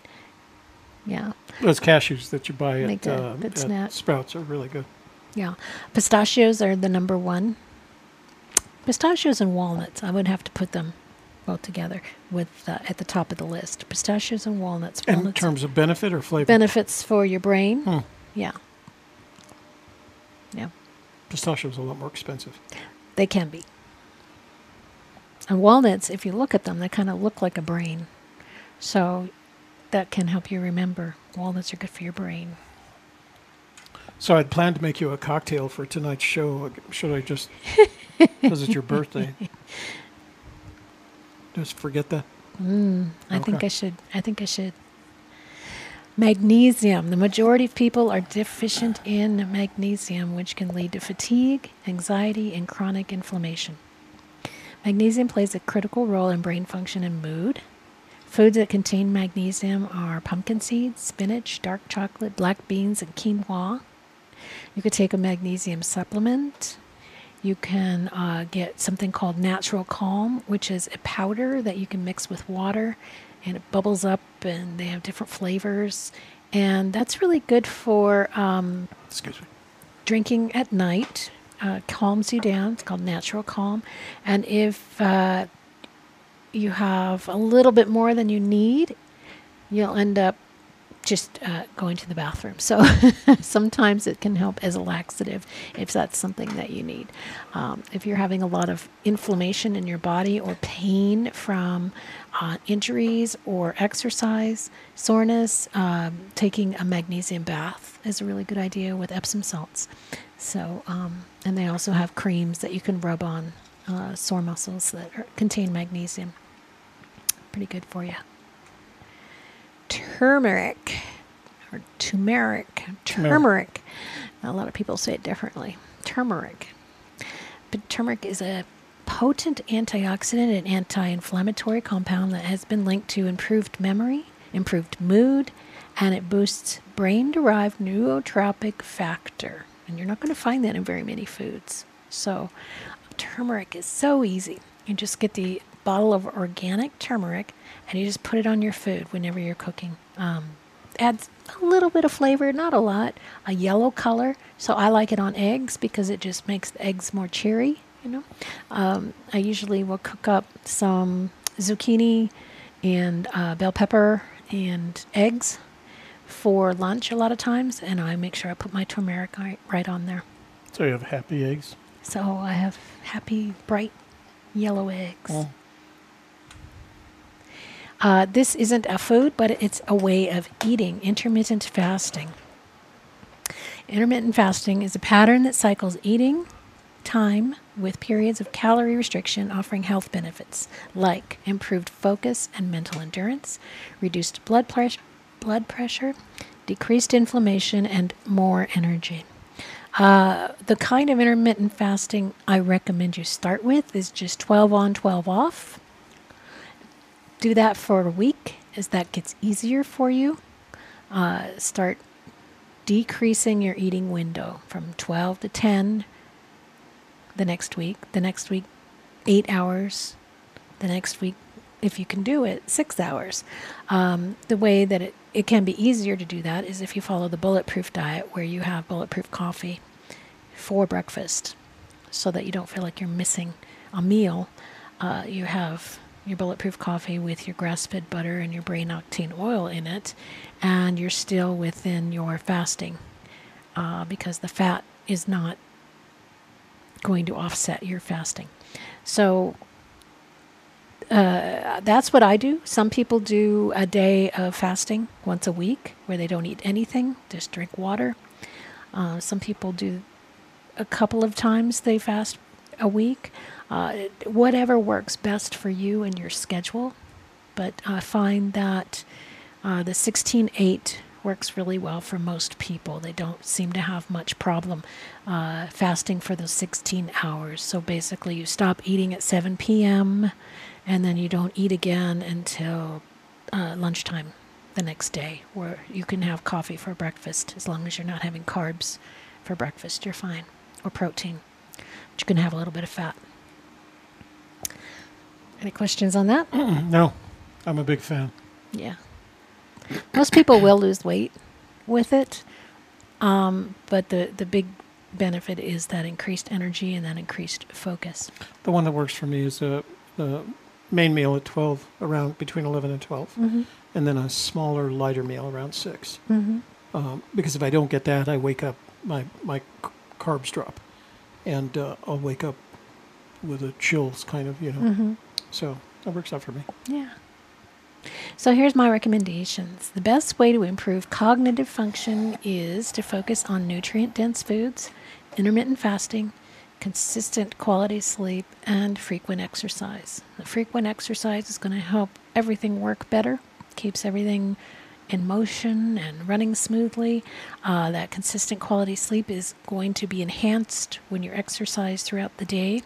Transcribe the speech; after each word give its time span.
Yeah. 1.06 1.34
those 1.62 1.80
cashews 1.80 2.30
that 2.30 2.48
you 2.48 2.56
buy 2.56 2.82
Make 2.82 3.06
at, 3.08 3.20
uh, 3.20 3.36
at. 3.72 3.92
Sprouts 3.92 4.36
are 4.36 4.42
really 4.42 4.68
good. 4.68 4.86
Yeah. 5.36 5.56
Pistachios 5.94 6.62
are 6.62 6.76
the 6.76 6.90
number 6.90 7.18
one. 7.18 7.56
Pistachios 8.86 9.42
and 9.42 9.56
walnuts, 9.56 10.04
I 10.04 10.12
would 10.12 10.28
have 10.28 10.44
to 10.46 10.52
put 10.52 10.72
them 10.72 10.94
both 11.46 11.62
together 11.62 12.02
with 12.32 12.48
uh, 12.68 12.80
at 12.88 12.98
the 12.98 13.04
top 13.06 13.32
of 13.32 13.38
the 13.38 13.46
list. 13.46 13.88
Pistachios 13.90 14.46
and 14.46 14.60
walnuts. 14.62 15.02
In 15.08 15.16
Walnuts 15.16 15.40
terms 15.40 15.64
of 15.64 15.74
benefit 15.74 16.14
or 16.14 16.22
flavor, 16.22 16.46
benefits 16.46 17.02
for 17.04 17.26
your 17.26 17.40
brain. 17.40 17.84
Hmm. 17.84 17.98
Yeah. 18.36 18.52
Yeah. 20.54 20.70
pistachios 21.30 21.78
are 21.78 21.82
a 21.82 21.84
lot 21.86 21.98
more 22.00 22.08
expensive. 22.08 22.60
They 23.16 23.28
can 23.28 23.50
be. 23.50 23.64
And 25.48 25.62
walnuts, 25.62 26.10
if 26.10 26.26
you 26.26 26.32
look 26.32 26.54
at 26.56 26.64
them, 26.64 26.80
they 26.80 26.90
kind 26.90 27.10
of 27.10 27.22
look 27.22 27.42
like 27.42 27.58
a 27.58 27.62
brain. 27.62 28.08
So 28.80 29.30
that 29.92 30.12
can 30.12 30.28
help 30.28 30.52
you 30.52 30.60
remember. 30.62 31.16
Walnuts 31.36 31.74
are 31.74 31.78
good 31.78 31.90
for 31.90 32.04
your 32.04 32.14
brain. 32.14 32.58
So 34.20 34.36
I'd 34.36 34.50
planned 34.52 34.76
to 34.76 34.82
make 34.82 35.00
you 35.00 35.12
a 35.12 35.18
cocktail 35.18 35.70
for 35.70 35.86
tonight's 35.86 36.24
show. 36.24 36.72
Should 36.92 37.12
I 37.14 37.22
just, 37.22 37.50
because 38.42 38.62
it's 38.62 38.74
your 38.74 38.84
birthday, 38.96 39.34
just 41.60 41.78
forget 41.78 42.10
that? 42.10 42.26
Mm, 42.62 43.10
I 43.30 43.40
think 43.40 43.64
I 43.64 43.68
should. 43.68 43.96
I 44.14 44.22
think 44.22 44.42
I 44.42 44.46
should. 44.46 44.74
Magnesium. 46.18 47.12
The 47.12 47.16
majority 47.16 47.64
of 47.64 47.76
people 47.76 48.12
are 48.12 48.20
deficient 48.20 49.00
in 49.06 49.50
magnesium, 49.52 50.36
which 50.36 50.58
can 50.58 50.68
lead 50.70 50.92
to 50.92 51.00
fatigue, 51.00 51.72
anxiety, 51.88 52.54
and 52.54 52.68
chronic 52.68 53.14
inflammation. 53.14 53.78
Magnesium 54.84 55.30
plays 55.30 55.56
a 55.56 55.62
critical 55.62 56.08
role 56.08 56.30
in 56.30 56.42
brain 56.42 56.66
function 56.66 57.04
and 57.04 57.22
mood. 57.22 57.62
Foods 58.26 58.58
that 58.58 58.70
contain 58.70 59.12
magnesium 59.14 59.88
are 59.94 60.20
pumpkin 60.22 60.60
seeds, 60.60 61.02
spinach, 61.02 61.62
dark 61.62 61.82
chocolate, 61.88 62.36
black 62.36 62.68
beans, 62.68 63.02
and 63.02 63.16
quinoa. 63.16 63.82
You 64.76 64.82
could 64.82 64.94
take 64.94 65.14
a 65.14 65.18
magnesium 65.18 65.82
supplement. 65.82 66.78
You 67.42 67.56
can 67.56 68.10
uh, 68.10 68.46
get 68.52 68.80
something 68.80 69.12
called 69.12 69.38
Natural 69.38 69.84
Calm, 69.86 70.44
which 70.48 70.70
is 70.70 70.90
a 70.94 70.98
powder 71.00 71.62
that 71.62 71.78
you 71.78 71.88
can 71.88 72.04
mix 72.04 72.30
with 72.30 72.48
water 72.50 72.98
and 73.46 73.56
it 73.56 73.64
bubbles 73.72 74.04
up 74.04 74.20
and 74.42 74.78
they 74.78 74.86
have 74.86 75.04
different 75.04 75.30
flavors. 75.30 76.12
And 76.52 76.92
that's 76.92 77.22
really 77.22 77.40
good 77.42 77.66
for 77.66 78.30
um, 78.38 78.90
Excuse 79.08 79.40
me. 79.40 79.48
drinking 80.06 80.52
at 80.54 80.72
night. 80.72 81.32
Uh, 81.62 81.82
calms 81.88 82.32
you 82.32 82.40
down. 82.40 82.74
It's 82.74 82.84
called 82.84 83.02
Natural 83.02 83.44
Calm. 83.44 83.84
And 84.26 84.46
if 84.46 85.00
uh, 85.02 85.48
you 86.54 86.72
have 86.72 87.28
a 87.28 87.36
little 87.36 87.74
bit 87.74 87.90
more 87.90 88.14
than 88.14 88.30
you 88.30 88.40
need, 88.40 88.96
you'll 89.70 89.96
end 89.96 90.18
up 90.18 90.36
just 91.10 91.40
uh, 91.44 91.64
going 91.76 91.98
to 91.98 92.08
the 92.08 92.14
bathroom. 92.14 92.60
So 92.60 92.84
sometimes 93.42 94.06
it 94.06 94.22
can 94.22 94.36
help 94.36 94.64
as 94.64 94.76
a 94.76 94.82
laxative 94.82 95.46
if 95.76 95.92
that's 95.92 96.18
something 96.18 96.50
that 96.56 96.70
you 96.70 96.84
need. 96.84 97.08
Um, 97.56 97.82
if 97.92 98.06
you're 98.06 98.18
having 98.18 98.44
a 98.44 98.48
lot 98.48 98.70
of 98.70 98.88
inflammation 99.04 99.76
in 99.76 99.88
your 99.88 99.98
body 99.98 100.40
or 100.40 100.56
pain 100.62 101.32
from 101.32 101.92
uh, 102.40 102.58
injuries 102.68 103.36
or 103.44 103.74
exercise, 103.80 104.70
soreness, 104.94 105.68
um, 105.74 106.20
taking 106.36 106.76
a 106.76 106.86
magnesium 106.86 107.42
bath 107.42 108.00
is 108.06 108.22
a 108.22 108.26
really 108.26 108.44
good 108.44 108.60
idea 108.60 108.96
with 108.96 109.12
Epsom 109.12 109.42
salts. 109.42 109.88
So, 110.38 110.84
um, 110.86 111.26
and 111.44 111.58
they 111.58 111.66
also 111.68 111.94
have 111.94 112.14
creams 112.14 112.60
that 112.60 112.72
you 112.72 112.82
can 112.82 113.02
rub 113.02 113.24
on 113.24 113.54
uh, 113.88 114.14
sore 114.14 114.44
muscles 114.44 114.92
that 114.92 115.10
are, 115.18 115.26
contain 115.36 115.74
magnesium. 115.74 116.34
Pretty 117.52 117.66
good 117.66 117.86
for 117.86 118.04
you 118.04 118.16
turmeric 119.90 121.00
or 121.72 121.82
turmeric. 121.98 122.86
Turmeric. 123.06 123.82
A 124.42 124.54
lot 124.54 124.68
of 124.68 124.74
people 124.74 124.96
say 124.96 125.14
it 125.14 125.24
differently. 125.24 125.78
Turmeric. 126.06 126.70
But 127.72 127.88
turmeric 127.90 128.26
is 128.26 128.42
a 128.42 128.64
potent 129.06 129.62
antioxidant 129.68 130.58
and 130.58 130.68
anti 130.68 131.08
inflammatory 131.08 131.82
compound 131.82 132.32
that 132.32 132.46
has 132.46 132.64
been 132.64 132.86
linked 132.86 133.10
to 133.10 133.28
improved 133.28 133.80
memory, 133.80 134.26
improved 134.54 135.00
mood, 135.02 135.52
and 136.00 136.16
it 136.16 136.30
boosts 136.30 136.80
brain 136.96 137.32
derived 137.32 137.80
neurotrophic 137.80 138.82
factor. 138.82 139.66
And 139.88 139.98
you're 139.98 140.08
not 140.08 140.20
going 140.20 140.34
to 140.34 140.40
find 140.40 140.64
that 140.64 140.76
in 140.76 140.84
very 140.84 141.04
many 141.04 141.26
foods. 141.26 141.86
So, 142.10 142.50
turmeric 143.18 143.76
is 143.76 143.86
so 143.86 144.24
easy. 144.24 144.60
You 144.86 144.94
just 144.94 145.20
get 145.20 145.34
the 145.34 145.62
bottle 145.90 146.14
of 146.14 146.28
organic 146.28 147.00
turmeric 147.00 147.52
and 147.88 148.00
you 148.00 148.06
just 148.06 148.22
put 148.22 148.38
it 148.38 148.46
on 148.46 148.62
your 148.62 148.72
food 148.72 149.12
whenever 149.12 149.40
you're 149.40 149.56
cooking. 149.56 149.98
Um, 150.18 150.52
adds 151.00 151.32
a 151.60 151.66
little 151.66 151.90
bit 151.90 152.06
of 152.06 152.12
flavor, 152.12 152.54
not 152.54 152.76
a 152.76 152.80
lot, 152.80 153.16
a 153.48 153.54
yellow 153.54 153.90
color. 153.90 154.36
So 154.56 154.76
I 154.76 154.90
like 154.90 155.12
it 155.12 155.20
on 155.20 155.36
eggs 155.36 155.78
because 155.78 156.12
it 156.12 156.20
just 156.20 156.48
makes 156.48 156.70
the 156.70 156.80
eggs 156.86 157.12
more 157.12 157.28
cheery. 157.28 157.82
You 158.04 158.12
know, 158.12 158.24
um, 158.70 159.16
I 159.34 159.40
usually 159.40 159.84
will 159.84 159.98
cook 159.98 160.28
up 160.28 160.46
some 160.64 161.32
zucchini 161.58 162.30
and 162.84 163.28
uh, 163.34 163.56
bell 163.56 163.72
pepper 163.72 164.22
and 164.52 165.04
eggs 165.16 165.58
for 166.28 166.72
lunch 166.72 167.10
a 167.10 167.16
lot 167.16 167.32
of 167.32 167.40
times, 167.40 167.82
and 167.82 168.00
I 168.00 168.16
make 168.16 168.36
sure 168.36 168.52
I 168.52 168.54
put 168.54 168.72
my 168.72 168.84
turmeric 168.84 169.36
right 169.72 169.90
on 169.90 170.06
there. 170.06 170.24
So 170.72 170.84
you 170.84 170.92
have 170.92 171.02
happy 171.02 171.44
eggs. 171.44 171.76
So 172.04 172.22
I 172.22 172.54
have 172.54 172.78
happy, 173.02 173.56
bright 173.66 173.92
yellow 174.54 174.90
eggs. 174.90 175.32
Well, 175.32 175.52
uh, 178.02 178.26
this 178.26 178.56
isn't 178.56 178.86
a 178.88 178.98
food, 178.98 179.34
but 179.36 179.52
it's 179.62 179.82
a 179.88 179.96
way 179.96 180.30
of 180.30 180.50
eating, 180.64 181.00
intermittent 181.02 181.64
fasting. 181.64 182.30
Intermittent 183.88 184.36
fasting 184.36 184.82
is 184.82 184.96
a 184.96 185.00
pattern 185.00 185.44
that 185.44 185.56
cycles 185.56 185.98
eating 186.04 186.46
time 187.04 187.56
with 187.76 188.00
periods 188.00 188.40
of 188.40 188.52
calorie 188.52 188.96
restriction 188.96 189.52
offering 189.52 189.84
health 189.84 190.12
benefits 190.12 190.68
like 190.94 191.40
improved 191.46 191.90
focus 191.90 192.50
and 192.56 192.70
mental 192.70 193.02
endurance, 193.02 193.58
reduced 194.00 194.44
blood 194.46 194.68
pressure, 194.68 195.02
blood 195.40 195.68
pressure 195.68 196.14
decreased 196.70 197.16
inflammation, 197.16 197.88
and 197.88 198.14
more 198.28 198.68
energy. 198.76 199.26
Uh, 199.98 200.50
the 200.68 200.76
kind 200.76 201.10
of 201.10 201.20
intermittent 201.20 201.74
fasting 201.74 202.32
I 202.48 202.60
recommend 202.60 203.18
you 203.18 203.24
start 203.24 203.64
with 203.64 203.96
is 203.96 204.12
just 204.12 204.40
12 204.40 204.72
on, 204.72 204.94
12 204.94 205.28
off 205.28 205.79
do 207.40 207.54
that 207.54 207.78
for 207.78 208.02
a 208.02 208.10
week 208.10 208.56
as 208.76 208.90
that 208.90 209.12
gets 209.12 209.36
easier 209.42 209.84
for 209.84 210.10
you. 210.10 210.40
Uh, 211.12 211.58
start 211.58 211.98
decreasing 212.86 213.62
your 213.62 213.76
eating 213.76 214.12
window 214.12 214.62
from 214.68 214.94
12 214.98 215.42
to 215.42 215.50
10 215.50 216.06
the 217.36 217.46
next 217.46 217.78
week, 217.78 217.98
the 218.12 218.22
next 218.22 218.50
week, 218.50 218.64
eight 219.26 219.46
hours, 219.50 220.16
the 220.80 220.88
next 220.88 221.22
week, 221.22 221.36
if 221.82 221.98
you 221.98 222.06
can 222.06 222.24
do 222.24 222.44
it, 222.44 222.70
six 222.70 223.00
hours. 223.00 223.44
Um, 223.90 224.36
the 224.48 224.58
way 224.58 224.86
that 224.86 225.02
it, 225.02 225.14
it 225.34 225.48
can 225.48 225.64
be 225.64 225.82
easier 225.82 226.16
to 226.16 226.26
do 226.26 226.42
that 226.42 226.66
is 226.66 226.82
if 226.82 226.96
you 226.96 227.02
follow 227.02 227.28
the 227.28 227.38
bulletproof 227.38 227.94
diet, 227.94 228.30
where 228.34 228.44
you 228.44 228.62
have 228.62 228.88
bulletproof 228.88 229.32
coffee 229.32 229.80
for 230.54 230.86
breakfast 230.86 231.56
so 232.12 232.32
that 232.32 232.46
you 232.46 232.52
don't 232.52 232.70
feel 232.70 232.84
like 232.84 233.00
you're 233.00 233.10
missing 233.10 233.54
a 233.94 234.02
meal. 234.02 234.50
Uh, 235.00 235.24
you 235.26 235.46
have 235.46 236.00
your 236.26 236.38
bulletproof 236.38 236.78
coffee 236.78 237.18
with 237.18 237.48
your 237.48 237.56
grass 237.56 237.86
fed 237.86 238.10
butter 238.10 238.40
and 238.40 238.54
your 238.54 238.62
brain 238.62 238.90
octane 238.90 239.38
oil 239.38 239.68
in 239.68 239.88
it, 239.88 240.14
and 240.62 241.00
you're 241.00 241.10
still 241.10 241.56
within 241.56 242.12
your 242.12 242.38
fasting 242.38 242.98
uh, 243.76 244.06
because 244.06 244.40
the 244.40 244.48
fat 244.48 244.84
is 245.08 245.28
not 245.28 245.58
going 247.02 247.26
to 247.26 247.36
offset 247.36 247.82
your 247.84 248.00
fasting. 248.00 248.48
So 249.04 249.56
uh, 251.10 251.80
that's 251.80 252.14
what 252.14 252.22
I 252.22 252.38
do. 252.38 252.62
Some 252.66 252.90
people 252.90 253.20
do 253.20 253.72
a 253.76 253.86
day 253.86 254.30
of 254.32 254.56
fasting 254.56 255.08
once 255.26 255.48
a 255.48 255.52
week 255.52 255.96
where 256.06 256.18
they 256.18 256.28
don't 256.28 256.46
eat 256.46 256.62
anything, 256.64 257.16
just 257.30 257.52
drink 257.52 257.78
water. 257.78 258.16
Uh, 258.94 259.20
some 259.20 259.40
people 259.40 259.72
do 259.72 260.02
a 260.78 260.86
couple 260.86 261.24
of 261.24 261.36
times 261.36 261.82
they 261.82 261.98
fast 261.98 262.38
a 262.80 262.88
week 262.88 263.32
uh, 263.70 263.94
whatever 264.26 264.78
works 264.78 265.16
best 265.16 265.54
for 265.54 265.70
you 265.70 266.04
and 266.04 266.18
your 266.18 266.30
schedule. 266.30 266.94
But 267.56 267.82
I 267.86 268.00
find 268.00 268.54
that 268.54 269.04
uh, 269.64 269.84
the 269.84 269.94
16 269.94 270.50
8 270.58 271.02
works 271.24 271.58
really 271.58 271.78
well 271.78 272.02
for 272.02 272.18
most 272.18 272.58
people. 272.60 273.00
They 273.00 273.12
don't 273.12 273.44
seem 273.44 273.74
to 273.74 273.82
have 273.82 274.10
much 274.10 274.40
problem 274.40 274.84
uh, 275.28 275.68
fasting 275.68 276.20
for 276.20 276.36
those 276.36 276.52
16 276.52 277.12
hours. 277.24 277.62
So 277.62 277.82
basically, 277.82 278.36
you 278.36 278.46
stop 278.46 278.82
eating 278.86 279.14
at 279.14 279.24
7 279.24 279.58
p.m. 279.58 280.32
and 280.88 281.04
then 281.04 281.18
you 281.18 281.30
don't 281.30 281.54
eat 281.56 281.72
again 281.72 282.22
until 282.22 283.02
uh, 283.52 283.76
lunchtime 283.78 284.34
the 284.76 284.82
next 284.82 285.10
day, 285.10 285.42
where 285.54 285.80
you 285.92 286.06
can 286.06 286.22
have 286.22 286.44
coffee 286.44 286.78
for 286.78 286.94
breakfast 286.94 287.54
as 287.58 287.68
long 287.68 287.86
as 287.86 287.98
you're 287.98 288.08
not 288.08 288.22
having 288.22 288.44
carbs 288.44 288.98
for 289.44 289.56
breakfast. 289.56 290.06
You're 290.06 290.14
fine, 290.14 290.46
or 290.84 290.92
protein. 290.92 291.42
But 291.76 292.22
you 292.22 292.26
can 292.26 292.38
have 292.38 292.54
a 292.54 292.56
little 292.56 292.72
bit 292.72 292.84
of 292.84 292.90
fat. 292.90 293.16
Any 295.62 295.72
questions 295.72 296.16
on 296.16 296.28
that? 296.28 296.52
no, 296.54 297.14
I'm 297.66 297.78
a 297.80 297.84
big 297.84 298.00
fan. 298.00 298.32
Yeah. 298.72 298.96
Most 300.14 300.34
people 300.34 300.60
will 300.60 300.78
lose 300.78 301.04
weight 301.04 301.32
with 301.88 302.14
it, 302.14 302.44
um, 303.22 303.74
but 303.88 304.10
the, 304.10 304.30
the 304.38 304.46
big 304.46 304.68
benefit 305.14 305.58
is 305.60 305.88
that 305.88 306.06
increased 306.06 306.52
energy 306.52 306.94
and 306.94 307.04
that 307.06 307.18
increased 307.18 307.66
focus. 307.74 308.30
The 308.64 308.72
one 308.72 308.84
that 308.84 308.92
works 308.92 309.16
for 309.16 309.26
me 309.26 309.42
is 309.46 309.62
a, 309.64 309.84
the 310.18 310.44
main 310.92 311.14
meal 311.16 311.36
at 311.36 311.44
12, 311.46 311.88
around 312.02 312.38
between 312.38 312.66
11 312.66 312.92
and 312.92 313.02
12, 313.02 313.30
Mm-hmm. 313.36 313.62
and 313.96 314.08
then 314.08 314.18
a 314.18 314.30
smaller, 314.30 314.92
lighter 314.92 315.24
meal 315.24 315.48
around 315.50 315.74
6. 315.74 316.20
Mm-hmm. 316.30 316.60
Um, 316.96 317.24
because 317.36 317.56
if 317.56 317.64
I 317.64 317.70
don't 317.72 317.90
get 317.90 318.04
that, 318.06 318.30
I 318.30 318.38
wake 318.38 318.62
up, 318.64 318.76
my, 319.04 319.26
my 319.44 319.60
c- 319.60 319.90
carbs 320.20 320.52
drop, 320.52 320.80
and 321.46 321.76
uh, 321.78 321.96
I'll 322.06 322.18
wake 322.20 322.44
up 322.44 322.56
with 323.42 323.64
a 323.64 323.72
chills 323.80 324.24
kind 324.24 324.48
of, 324.48 324.62
you 324.62 324.72
know. 324.74 324.80
Mm-hmm. 324.92 325.14
So 325.52 325.78
that 326.04 326.12
works 326.12 326.34
out 326.34 326.44
for 326.44 326.52
me. 326.52 326.64
Yeah. 326.88 327.10
So 328.38 328.54
here's 328.54 328.76
my 328.76 328.90
recommendations. 328.90 329.90
The 329.90 330.02
best 330.02 330.40
way 330.40 330.52
to 330.54 330.64
improve 330.64 331.10
cognitive 331.10 331.68
function 331.68 332.38
is 332.44 332.92
to 332.94 333.02
focus 333.02 333.46
on 333.46 333.68
nutrient 333.68 334.14
dense 334.14 334.42
foods, 334.42 334.92
intermittent 335.38 335.80
fasting, 335.80 336.32
consistent 336.80 337.58
quality 337.58 338.00
sleep, 338.00 338.46
and 338.64 338.98
frequent 338.98 339.42
exercise. 339.42 340.22
The 340.38 340.46
frequent 340.46 340.88
exercise 340.88 341.50
is 341.50 341.58
going 341.58 341.74
to 341.74 341.80
help 341.80 342.10
everything 342.36 342.80
work 342.80 343.10
better, 343.10 343.40
keeps 343.76 344.06
everything 344.06 344.56
in 345.10 345.26
motion 345.28 345.98
and 345.98 346.28
running 346.28 346.56
smoothly. 346.56 347.24
Uh, 347.64 347.92
that 347.92 348.12
consistent 348.12 348.62
quality 348.62 348.96
sleep 348.96 349.30
is 349.30 349.56
going 349.68 349.94
to 349.96 350.08
be 350.08 350.22
enhanced 350.22 351.00
when 351.10 351.24
you 351.24 351.32
exercise 351.34 352.04
throughout 352.04 352.38
the 352.38 352.46
day. 352.46 352.82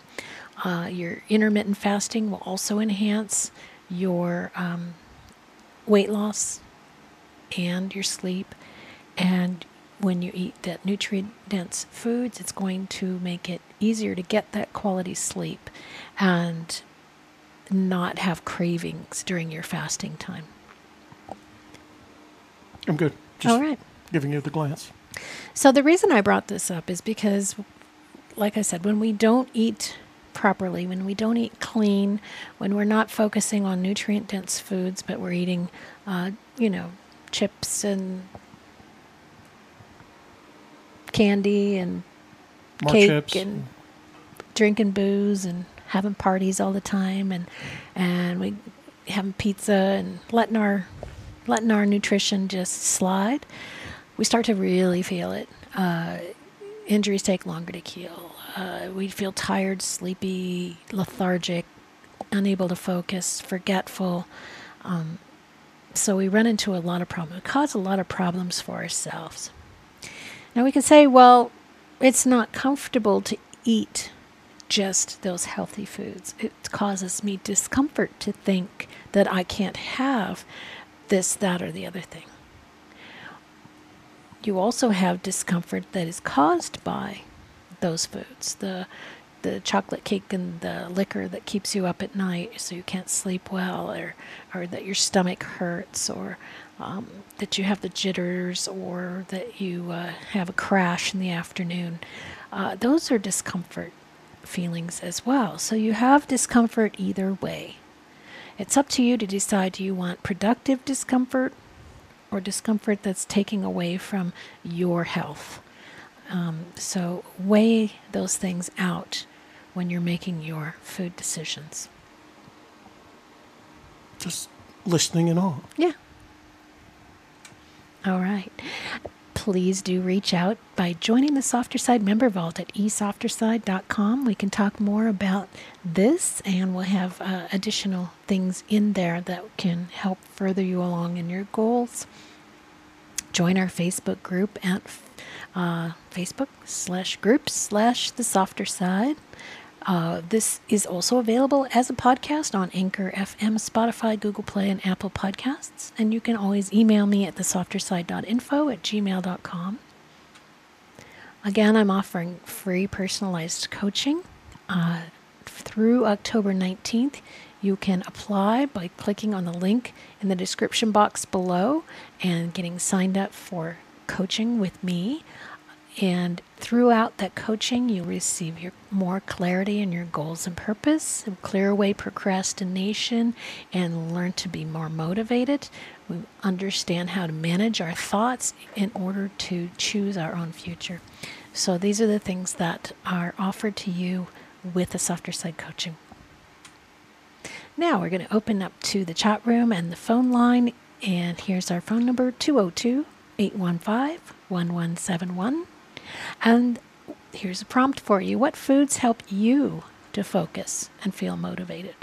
Uh, 0.64 0.88
your 0.92 1.24
intermittent 1.30 1.78
fasting 1.78 2.30
will 2.30 2.42
also 2.46 2.80
enhance 2.80 3.52
your 3.90 4.52
um, 4.56 4.94
weight 5.88 6.10
loss 6.10 6.60
and 7.58 7.94
your 7.94 8.04
sleep. 8.04 8.54
And 9.18 9.66
when 10.00 10.22
you 10.22 10.32
eat 10.34 10.62
that 10.64 10.84
nutrient 10.86 11.32
dense 11.48 11.86
foods, 11.92 12.40
it's 12.40 12.52
going 12.52 12.88
to 12.88 13.20
make 13.20 13.50
it 13.50 13.62
easier 13.80 14.16
to 14.16 14.22
get 14.22 14.52
that 14.52 14.74
quality 14.74 15.14
sleep 15.14 15.70
and 16.20 16.82
not 17.72 18.20
have 18.20 18.46
cravings 18.46 19.24
during 19.24 19.52
your 19.52 19.64
fasting 19.64 20.18
time. 20.18 20.46
I'm 22.88 22.98
good. 22.98 23.14
Just 23.40 23.54
All 23.54 23.62
right. 23.62 23.80
giving 24.12 24.34
you 24.34 24.42
the 24.42 24.50
glance. 24.50 24.92
So 25.54 25.72
the 25.72 25.84
reason 25.84 26.12
I 26.12 26.22
brought 26.22 26.48
this 26.48 26.70
up 26.70 26.90
is 26.90 27.02
because, 27.02 27.56
like 28.36 28.58
I 28.58 28.62
said, 28.62 28.84
when 28.84 29.00
we 29.00 29.14
don't 29.14 29.50
eat 29.54 29.96
properly, 30.34 30.86
when 30.88 31.06
we 31.06 31.14
don't 31.14 31.38
eat 31.38 31.60
clean, 31.60 32.20
when 32.58 32.76
we're 32.76 32.84
not 32.84 33.10
focusing 33.12 33.66
on 33.66 33.82
nutrient 33.82 34.28
dense 34.28 34.60
foods, 34.60 35.02
but 35.02 35.20
we're 35.20 35.32
eating, 35.34 35.70
uh, 36.08 36.32
you 36.58 36.70
know, 36.70 36.92
chips 37.32 37.84
and 37.84 38.24
candy 41.12 41.78
and 41.78 42.04
More 42.84 42.92
cake 42.94 43.10
chips. 43.10 43.36
and 43.36 43.68
drinking 44.56 44.92
booze 44.92 45.46
and 45.46 45.66
having 45.88 46.16
parties 46.16 46.60
all 46.60 46.72
the 46.74 46.82
time 46.82 47.32
and 47.32 47.48
and 47.96 48.40
we 48.40 48.56
having 49.08 49.34
pizza 49.34 49.74
and 49.74 50.20
letting 50.32 50.56
our 50.56 50.88
letting 51.48 51.72
our 51.72 51.86
nutrition 51.86 52.48
just 52.48 52.82
slide, 52.82 53.46
we 54.18 54.24
start 54.26 54.46
to 54.46 54.56
really 54.56 55.02
feel 55.02 55.32
it. 55.32 55.50
Uh, 55.76 56.18
injuries 56.88 57.22
take 57.22 57.46
longer 57.46 57.72
to 57.74 57.80
heal. 57.80 58.33
Uh, 58.56 58.90
we 58.94 59.08
feel 59.08 59.32
tired, 59.32 59.82
sleepy, 59.82 60.78
lethargic, 60.92 61.66
unable 62.32 62.68
to 62.68 62.76
focus, 62.76 63.42
forgetful. 63.42 64.28
Um, 64.84 65.18
so 65.94 66.16
we 66.18 66.28
run 66.28 66.46
into 66.46 66.76
a 66.76 66.78
lot 66.78 67.02
of 67.02 67.10
problems. 67.10 67.44
We 67.44 67.50
cause 67.50 67.74
a 67.74 67.80
lot 67.80 68.00
of 68.00 68.08
problems 68.08 68.62
for 68.62 68.76
ourselves. 68.76 69.52
Now 70.56 70.64
we 70.64 70.72
can 70.72 70.82
say, 70.82 71.08
well, 71.08 71.52
it's 72.00 72.26
not 72.26 72.52
comfortable 72.52 73.22
to 73.22 73.38
eat 73.64 74.12
just 74.70 75.22
those 75.22 75.46
healthy 75.46 75.86
foods. 75.86 76.36
It 76.40 76.52
causes 76.72 77.24
me 77.24 77.40
discomfort 77.44 78.20
to 78.20 78.32
think 78.32 78.88
that 79.12 79.32
I 79.32 79.44
can't 79.44 79.78
have 79.78 80.46
this, 81.08 81.36
that, 81.36 81.62
or 81.62 81.72
the 81.72 81.86
other 81.86 82.02
thing. 82.02 82.26
You 84.44 84.60
also 84.60 84.90
have 84.90 85.24
discomfort 85.24 85.86
that 85.94 86.08
is 86.08 86.20
caused 86.20 86.84
by 86.84 87.22
those 87.84 88.08
foods. 88.08 88.56
The 88.56 88.88
the 89.44 89.60
chocolate 89.60 90.06
cake 90.06 90.32
and 90.32 90.62
the 90.62 90.88
liquor 90.90 91.28
that 91.28 91.46
keeps 91.46 91.76
you 91.76 91.86
up 91.86 92.02
at 92.02 92.16
night 92.16 92.62
so 92.62 92.74
you 92.76 92.84
can't 92.84 93.10
sleep 93.10 93.52
well 93.52 93.92
or 93.92 94.16
or 94.54 94.66
that 94.66 94.86
your 94.86 94.96
stomach 94.96 95.44
hurts 95.44 96.10
or 96.10 96.38
um, 96.80 97.08
that 97.40 97.58
you 97.58 97.66
have 97.66 97.82
the 97.82 97.90
jitters 97.90 98.70
or 98.70 99.26
that 99.28 99.60
you 99.60 99.92
uh, 99.92 100.14
have 100.32 100.50
a 100.50 100.54
crash 100.54 101.14
in 101.14 101.20
the 101.20 101.30
afternoon. 101.30 102.00
Uh, 102.54 102.76
those 102.76 103.12
are 103.12 103.18
discomfort 103.18 103.92
feelings 104.44 105.02
as 105.02 105.26
well. 105.26 105.58
So 105.58 105.76
you 105.76 105.92
have 105.94 106.28
discomfort 106.28 106.96
either 106.98 107.34
way. 107.34 107.76
It's 108.58 108.78
up 108.78 108.88
to 108.90 109.04
you 109.04 109.18
to 109.18 109.28
decide 109.28 109.74
do 109.74 109.84
you 109.84 109.94
want 109.94 110.24
productive 110.24 110.86
discomfort 110.86 111.54
or 112.32 112.40
discomfort 112.40 113.04
that's 113.04 113.26
taking 113.26 113.64
away 113.64 113.98
from 113.98 114.32
your 114.64 115.04
health. 115.04 115.60
Um, 116.30 116.66
so 116.76 117.24
weigh 117.40 117.94
those 118.12 118.38
things 118.38 118.72
out 118.78 119.26
when 119.74 119.90
you're 119.90 120.02
making 120.02 120.42
your 120.42 120.76
food 120.82 121.16
decisions. 121.16 121.90
Just 124.20 124.50
listening 124.86 125.30
and 125.30 125.40
all. 125.40 125.64
Yeah. 125.78 125.94
All 128.06 128.20
right. 128.20 128.52
Please 129.34 129.82
do 129.82 130.00
reach 130.00 130.34
out 130.34 130.58
by 130.76 130.94
joining 130.94 131.34
the 131.34 131.42
Softer 131.42 131.78
Side 131.78 132.02
member 132.02 132.30
vault 132.30 132.60
at 132.60 132.74
esofterside.com. 132.74 134.26
We 134.26 134.36
can 134.36 134.50
talk 134.50 134.80
more 134.80 135.08
about 135.08 135.50
this 135.84 136.42
and 136.46 136.74
we'll 136.74 136.86
have 136.86 137.20
uh, 137.20 137.48
additional 137.52 138.12
things 138.28 138.64
in 138.70 138.94
there 138.94 139.20
that 139.22 139.44
can 139.58 139.90
help 139.92 140.20
further 140.34 140.62
you 140.62 140.82
along 140.82 141.18
in 141.18 141.30
your 141.30 141.48
goals. 141.52 142.08
Join 143.34 143.58
our 143.58 143.68
Facebook 143.68 144.22
group 144.22 144.64
at 144.64 144.84
uh, 145.56 145.92
Facebook 146.12 146.50
slash 146.66 147.18
groups 147.18 147.54
slash 147.54 148.12
the 148.12 148.24
softer 148.24 148.66
side. 148.66 149.18
Uh, 149.86 150.22
this 150.30 150.62
is 150.70 150.86
also 150.86 151.18
available 151.18 151.68
as 151.74 151.90
a 151.90 151.94
podcast 151.94 152.56
on 152.56 152.70
Anchor 152.74 153.12
FM, 153.12 153.56
Spotify, 153.56 154.18
Google 154.18 154.44
Play, 154.44 154.70
and 154.70 154.86
Apple 154.86 155.10
Podcasts. 155.10 155.92
And 155.98 156.14
you 156.14 156.22
can 156.22 156.38
always 156.38 156.72
email 156.72 157.06
me 157.06 157.26
at 157.26 157.36
thesofterside.info 157.36 158.70
at 158.70 158.82
gmail.com. 158.82 159.80
Again, 161.46 161.76
I'm 161.76 161.92
offering 161.92 162.40
free 162.46 162.88
personalized 162.88 163.70
coaching 163.70 164.24
uh, 164.70 165.02
through 165.44 166.06
October 166.06 166.54
19th. 166.54 167.20
You 167.62 167.76
can 167.76 168.04
apply 168.08 168.66
by 168.66 168.90
clicking 168.96 169.34
on 169.34 169.44
the 169.44 169.52
link 169.52 169.94
in 170.22 170.30
the 170.30 170.36
description 170.36 170.92
box 170.92 171.26
below 171.26 171.84
and 172.22 172.54
getting 172.54 172.80
signed 172.80 173.18
up 173.18 173.34
for 173.34 173.78
coaching 174.08 174.60
with 174.60 174.82
me. 174.84 175.24
And 176.02 176.42
throughout 176.58 177.18
that 177.18 177.36
coaching, 177.36 177.88
you 177.88 178.04
receive 178.04 178.60
your 178.60 178.72
more 178.90 179.20
clarity 179.20 179.80
in 179.80 179.92
your 179.92 180.06
goals 180.06 180.48
and 180.48 180.58
purpose, 180.58 181.24
clear 181.44 181.70
away 181.70 181.94
procrastination, 181.94 183.36
and 183.72 184.12
learn 184.14 184.34
to 184.34 184.50
be 184.50 184.66
more 184.66 184.90
motivated. 184.90 185.70
We 186.10 186.24
understand 186.42 187.12
how 187.12 187.28
to 187.28 187.34
manage 187.34 187.80
our 187.80 187.94
thoughts 187.94 188.56
in 188.76 188.92
order 188.96 189.30
to 189.38 189.70
choose 189.78 190.18
our 190.18 190.34
own 190.34 190.52
future. 190.52 191.00
So 191.54 191.78
these 191.78 192.02
are 192.02 192.08
the 192.08 192.18
things 192.18 192.56
that 192.56 192.94
are 193.06 193.36
offered 193.38 193.76
to 193.78 193.92
you 193.92 194.28
with 194.74 194.92
the 194.92 195.00
softer 195.00 195.32
side 195.32 195.58
coaching. 195.58 195.98
Now 197.78 198.00
we're 198.00 198.10
going 198.10 198.26
to 198.26 198.36
open 198.36 198.62
up 198.62 198.80
to 198.84 199.06
the 199.06 199.14
chat 199.14 199.46
room 199.46 199.72
and 199.72 199.92
the 199.92 199.96
phone 199.96 200.32
line. 200.32 200.74
And 201.06 201.40
here's 201.40 201.70
our 201.70 201.82
phone 201.82 202.06
number 202.06 202.32
202 202.32 203.06
815 203.40 204.20
1171. 204.50 205.66
And 206.44 206.80
here's 207.34 207.62
a 207.62 207.66
prompt 207.66 208.00
for 208.00 208.22
you 208.22 208.38
What 208.38 208.56
foods 208.56 208.98
help 208.98 209.24
you 209.30 209.84
to 210.14 210.24
focus 210.24 210.90
and 211.04 211.14
feel 211.14 211.36
motivated? 211.36 211.96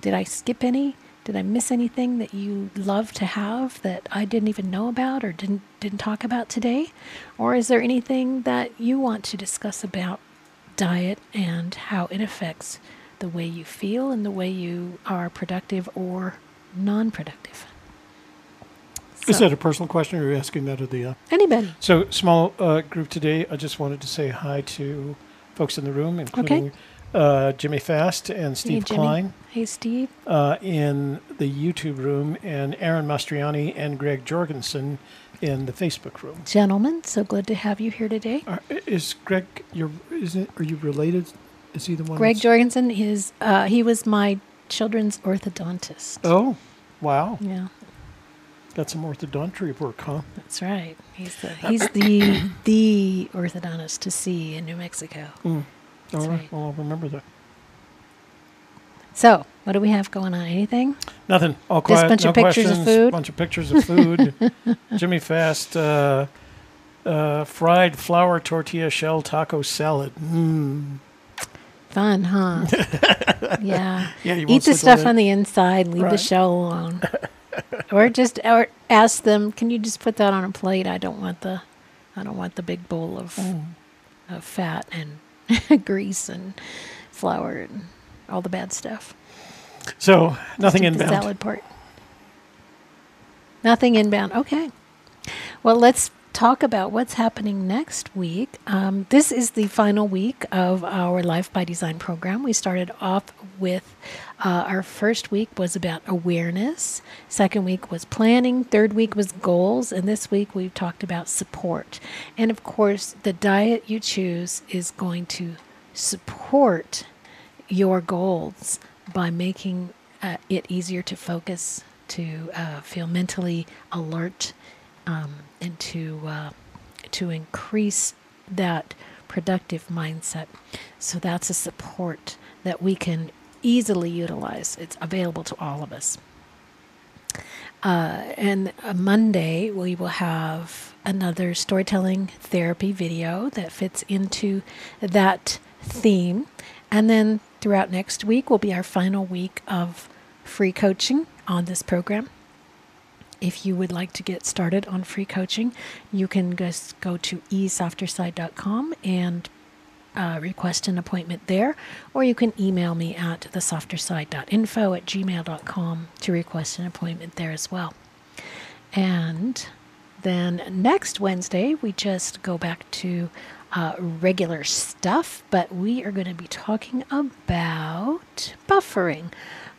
Did 0.00 0.14
I 0.14 0.24
skip 0.24 0.64
any? 0.64 0.96
Did 1.24 1.36
I 1.36 1.42
miss 1.42 1.70
anything 1.70 2.18
that 2.18 2.32
you 2.32 2.70
love 2.74 3.12
to 3.12 3.24
have 3.26 3.80
that 3.82 4.08
I 4.10 4.24
didn't 4.24 4.48
even 4.48 4.70
know 4.70 4.88
about 4.88 5.22
or 5.22 5.32
didn't 5.32 5.62
didn't 5.78 5.98
talk 5.98 6.24
about 6.24 6.48
today? 6.48 6.92
Or 7.38 7.54
is 7.54 7.68
there 7.68 7.82
anything 7.82 8.42
that 8.42 8.72
you 8.80 8.98
want 8.98 9.24
to 9.24 9.36
discuss 9.36 9.84
about 9.84 10.20
diet 10.76 11.18
and 11.34 11.74
how 11.74 12.06
it 12.10 12.20
affects 12.20 12.78
the 13.18 13.28
way 13.28 13.44
you 13.44 13.64
feel 13.64 14.10
and 14.10 14.24
the 14.24 14.30
way 14.30 14.48
you 14.48 14.98
are 15.04 15.28
productive 15.28 15.88
or 15.94 16.36
non-productive? 16.74 17.69
Is 19.28 19.38
that 19.38 19.52
a 19.52 19.56
personal 19.56 19.88
question 19.88 20.18
or 20.18 20.26
are 20.26 20.30
you 20.30 20.36
asking 20.36 20.64
that 20.66 20.80
of 20.80 20.90
the. 20.90 21.04
Uh... 21.04 21.14
Anybody? 21.30 21.74
So, 21.80 22.08
small 22.10 22.52
uh, 22.58 22.80
group 22.82 23.08
today. 23.08 23.46
I 23.50 23.56
just 23.56 23.78
wanted 23.78 24.00
to 24.00 24.06
say 24.06 24.28
hi 24.28 24.62
to 24.62 25.16
folks 25.54 25.78
in 25.78 25.84
the 25.84 25.92
room, 25.92 26.18
including 26.18 26.72
uh, 27.14 27.52
Jimmy 27.52 27.78
Fast 27.78 28.30
and 28.30 28.56
Steve 28.56 28.84
Jimmy. 28.84 28.98
Klein 28.98 29.34
Hey, 29.50 29.66
Steve. 29.66 30.08
uh, 30.26 30.56
in 30.62 31.20
the 31.38 31.50
YouTube 31.50 31.98
room, 31.98 32.36
and 32.42 32.76
Aaron 32.78 33.06
Mastriani 33.06 33.72
and 33.76 33.98
Greg 33.98 34.24
Jorgensen 34.24 34.98
in 35.40 35.66
the 35.66 35.72
Facebook 35.72 36.22
room. 36.22 36.42
Gentlemen, 36.44 37.02
so 37.04 37.24
good 37.24 37.46
to 37.48 37.54
have 37.54 37.80
you 37.80 37.90
here 37.90 38.08
today. 38.08 38.44
Are, 38.46 38.60
is 38.86 39.14
Greg? 39.24 39.46
Your 39.72 39.90
is 40.10 40.36
it? 40.36 40.50
Are 40.56 40.62
you 40.62 40.76
related? 40.76 41.32
Is 41.74 41.86
he 41.86 41.94
the 41.94 42.04
one? 42.04 42.16
Greg 42.18 42.38
Jorgensen 42.38 42.90
is 42.90 43.32
uh, 43.40 43.66
he 43.66 43.82
was 43.82 44.06
my 44.06 44.38
children's 44.68 45.18
orthodontist. 45.18 46.18
Oh, 46.24 46.56
wow! 47.00 47.38
Yeah, 47.40 47.68
Got 48.74 48.88
some 48.88 49.02
orthodontry 49.02 49.78
work, 49.80 50.00
huh? 50.00 50.22
that's 50.36 50.62
right. 50.62 50.96
He's 51.12 51.34
the 51.40 51.48
he's 51.48 51.88
the 51.90 52.42
the 52.64 53.28
orthodontist 53.32 53.98
to 54.00 54.10
see 54.10 54.54
in 54.54 54.64
New 54.64 54.76
Mexico. 54.76 55.26
Mm. 55.44 55.64
All 56.14 56.20
right. 56.20 56.28
right. 56.28 56.52
Well, 56.52 56.62
I'll 56.62 56.72
remember 56.72 57.08
that. 57.08 57.24
So, 59.12 59.44
what 59.64 59.72
do 59.72 59.80
we 59.80 59.90
have 59.90 60.10
going 60.10 60.34
on? 60.34 60.46
Anything? 60.46 60.96
Nothing. 61.28 61.56
All 61.68 61.82
Just 61.82 62.04
a 62.04 62.08
bunch 62.08 62.24
no 62.24 62.30
of 62.30 62.34
pictures 62.34 62.66
of 62.66 62.76
questions, 62.76 62.84
food? 62.84 63.12
Bunch 63.12 63.28
of 63.28 63.36
pictures 63.36 63.72
of 63.72 63.84
food. 63.84 64.52
Jimmy 64.96 65.18
Fast, 65.18 65.76
uh, 65.76 66.26
uh, 67.04 67.44
fried 67.44 67.98
flour 67.98 68.40
tortilla 68.40 68.88
shell 68.88 69.20
taco 69.20 69.62
salad. 69.62 70.12
Mm. 70.14 70.98
Fun, 71.90 72.24
huh? 72.24 72.66
yeah. 73.60 74.12
Yeah, 74.22 74.36
Eat 74.36 74.62
the 74.62 74.74
stuff 74.74 75.04
on 75.04 75.16
the 75.16 75.28
inside. 75.28 75.88
Leave 75.88 76.08
the 76.08 76.16
shell 76.16 76.52
alone. 76.52 77.02
or 77.92 78.08
just 78.08 78.38
or 78.44 78.68
ask 78.88 79.22
them, 79.22 79.52
can 79.52 79.70
you 79.70 79.78
just 79.78 80.00
put 80.00 80.16
that 80.16 80.32
on 80.32 80.44
a 80.44 80.50
plate? 80.50 80.86
I 80.86 80.98
don't 80.98 81.20
want 81.20 81.40
the, 81.42 81.62
I 82.16 82.22
don't 82.22 82.36
want 82.36 82.54
the 82.56 82.62
big 82.62 82.88
bowl 82.88 83.18
of, 83.18 83.34
Mm. 83.36 83.64
of 84.28 84.44
fat 84.44 84.86
and 84.92 85.84
grease 85.84 86.28
and 86.28 86.54
flour 87.10 87.58
and 87.58 87.82
all 88.28 88.40
the 88.42 88.48
bad 88.48 88.72
stuff. 88.72 89.14
So 89.98 90.36
nothing 90.58 90.84
eat 90.84 90.88
inbound. 90.88 91.10
The 91.10 91.14
salad 91.20 91.40
part. 91.40 91.64
Nothing 93.62 93.94
inbound. 93.96 94.32
Okay. 94.32 94.70
Well, 95.62 95.76
let's 95.76 96.10
talk 96.32 96.62
about 96.62 96.92
what's 96.92 97.14
happening 97.14 97.66
next 97.66 98.14
week. 98.14 98.58
Um, 98.66 99.06
this 99.10 99.32
is 99.32 99.50
the 99.50 99.66
final 99.66 100.06
week 100.06 100.44
of 100.52 100.84
our 100.84 101.22
Life 101.22 101.52
by 101.52 101.64
Design 101.64 101.98
program. 101.98 102.42
We 102.42 102.52
started 102.52 102.90
off 103.00 103.24
with 103.58 103.94
uh, 104.44 104.64
our 104.66 104.82
first 104.82 105.30
week 105.30 105.58
was 105.58 105.76
about 105.76 106.02
awareness, 106.06 107.02
second 107.28 107.64
week 107.64 107.90
was 107.90 108.04
planning, 108.04 108.64
third 108.64 108.92
week 108.92 109.14
was 109.14 109.32
goals, 109.32 109.92
and 109.92 110.08
this 110.08 110.30
week 110.30 110.54
we've 110.54 110.74
talked 110.74 111.02
about 111.02 111.28
support. 111.28 112.00
And 112.38 112.50
of 112.50 112.64
course, 112.64 113.16
the 113.22 113.32
diet 113.32 113.84
you 113.86 114.00
choose 114.00 114.62
is 114.70 114.92
going 114.92 115.26
to 115.26 115.56
support 115.92 117.04
your 117.68 118.00
goals 118.00 118.78
by 119.12 119.30
making 119.30 119.90
uh, 120.22 120.36
it 120.48 120.66
easier 120.68 121.02
to 121.02 121.16
focus, 121.16 121.82
to 122.08 122.50
uh, 122.54 122.80
feel 122.80 123.06
mentally 123.06 123.66
alert, 123.92 124.52
um, 125.10 125.34
and 125.60 125.78
to 125.80 126.20
uh, 126.24 126.50
to 127.10 127.30
increase 127.30 128.14
that 128.48 128.94
productive 129.28 129.86
mindset. 129.88 130.46
So 130.98 131.18
that's 131.18 131.50
a 131.50 131.54
support 131.54 132.36
that 132.62 132.82
we 132.82 132.94
can 132.94 133.30
easily 133.62 134.10
utilize. 134.10 134.76
It's 134.80 134.96
available 135.00 135.44
to 135.44 135.56
all 135.58 135.82
of 135.82 135.92
us. 135.92 136.18
Uh, 137.82 138.34
and 138.36 138.72
Monday, 138.94 139.70
we 139.70 139.94
will 139.94 140.08
have 140.08 140.94
another 141.04 141.54
storytelling 141.54 142.26
therapy 142.40 142.92
video 142.92 143.48
that 143.50 143.72
fits 143.72 144.04
into 144.08 144.62
that 145.00 145.58
theme. 145.80 146.46
And 146.90 147.08
then 147.08 147.40
throughout 147.60 147.90
next 147.90 148.24
week 148.24 148.50
will 148.50 148.58
be 148.58 148.74
our 148.74 148.82
final 148.82 149.24
week 149.24 149.62
of 149.66 150.08
free 150.44 150.72
coaching 150.72 151.26
on 151.48 151.64
this 151.64 151.82
program. 151.82 152.28
If 153.40 153.64
you 153.64 153.74
would 153.76 153.92
like 153.92 154.12
to 154.14 154.22
get 154.22 154.44
started 154.44 154.86
on 154.86 155.04
free 155.04 155.24
coaching, 155.24 155.72
you 156.12 156.28
can 156.28 156.56
just 156.56 157.00
go 157.00 157.16
to 157.18 157.38
esofterside.com 157.50 158.94
and 159.02 159.48
uh, 160.14 160.38
request 160.40 160.88
an 160.88 160.98
appointment 160.98 161.46
there, 161.46 161.76
or 162.12 162.24
you 162.24 162.34
can 162.34 162.52
email 162.58 162.94
me 162.94 163.14
at 163.14 163.48
thesofterside.info 163.52 164.94
at 164.94 165.06
gmail.com 165.06 166.08
to 166.20 166.32
request 166.32 166.78
an 166.78 166.86
appointment 166.86 167.36
there 167.36 167.52
as 167.52 167.70
well. 167.70 167.94
And 168.92 169.64
then 170.22 170.62
next 170.70 171.20
Wednesday, 171.20 171.74
we 171.74 171.92
just 171.92 172.42
go 172.42 172.58
back 172.58 172.90
to 172.90 173.30
uh, 173.72 173.94
regular 173.98 174.64
stuff, 174.64 175.44
but 175.50 175.74
we 175.74 176.04
are 176.04 176.10
going 176.10 176.26
to 176.26 176.34
be 176.34 176.48
talking 176.48 177.04
about 177.10 178.54
buffering 178.68 179.32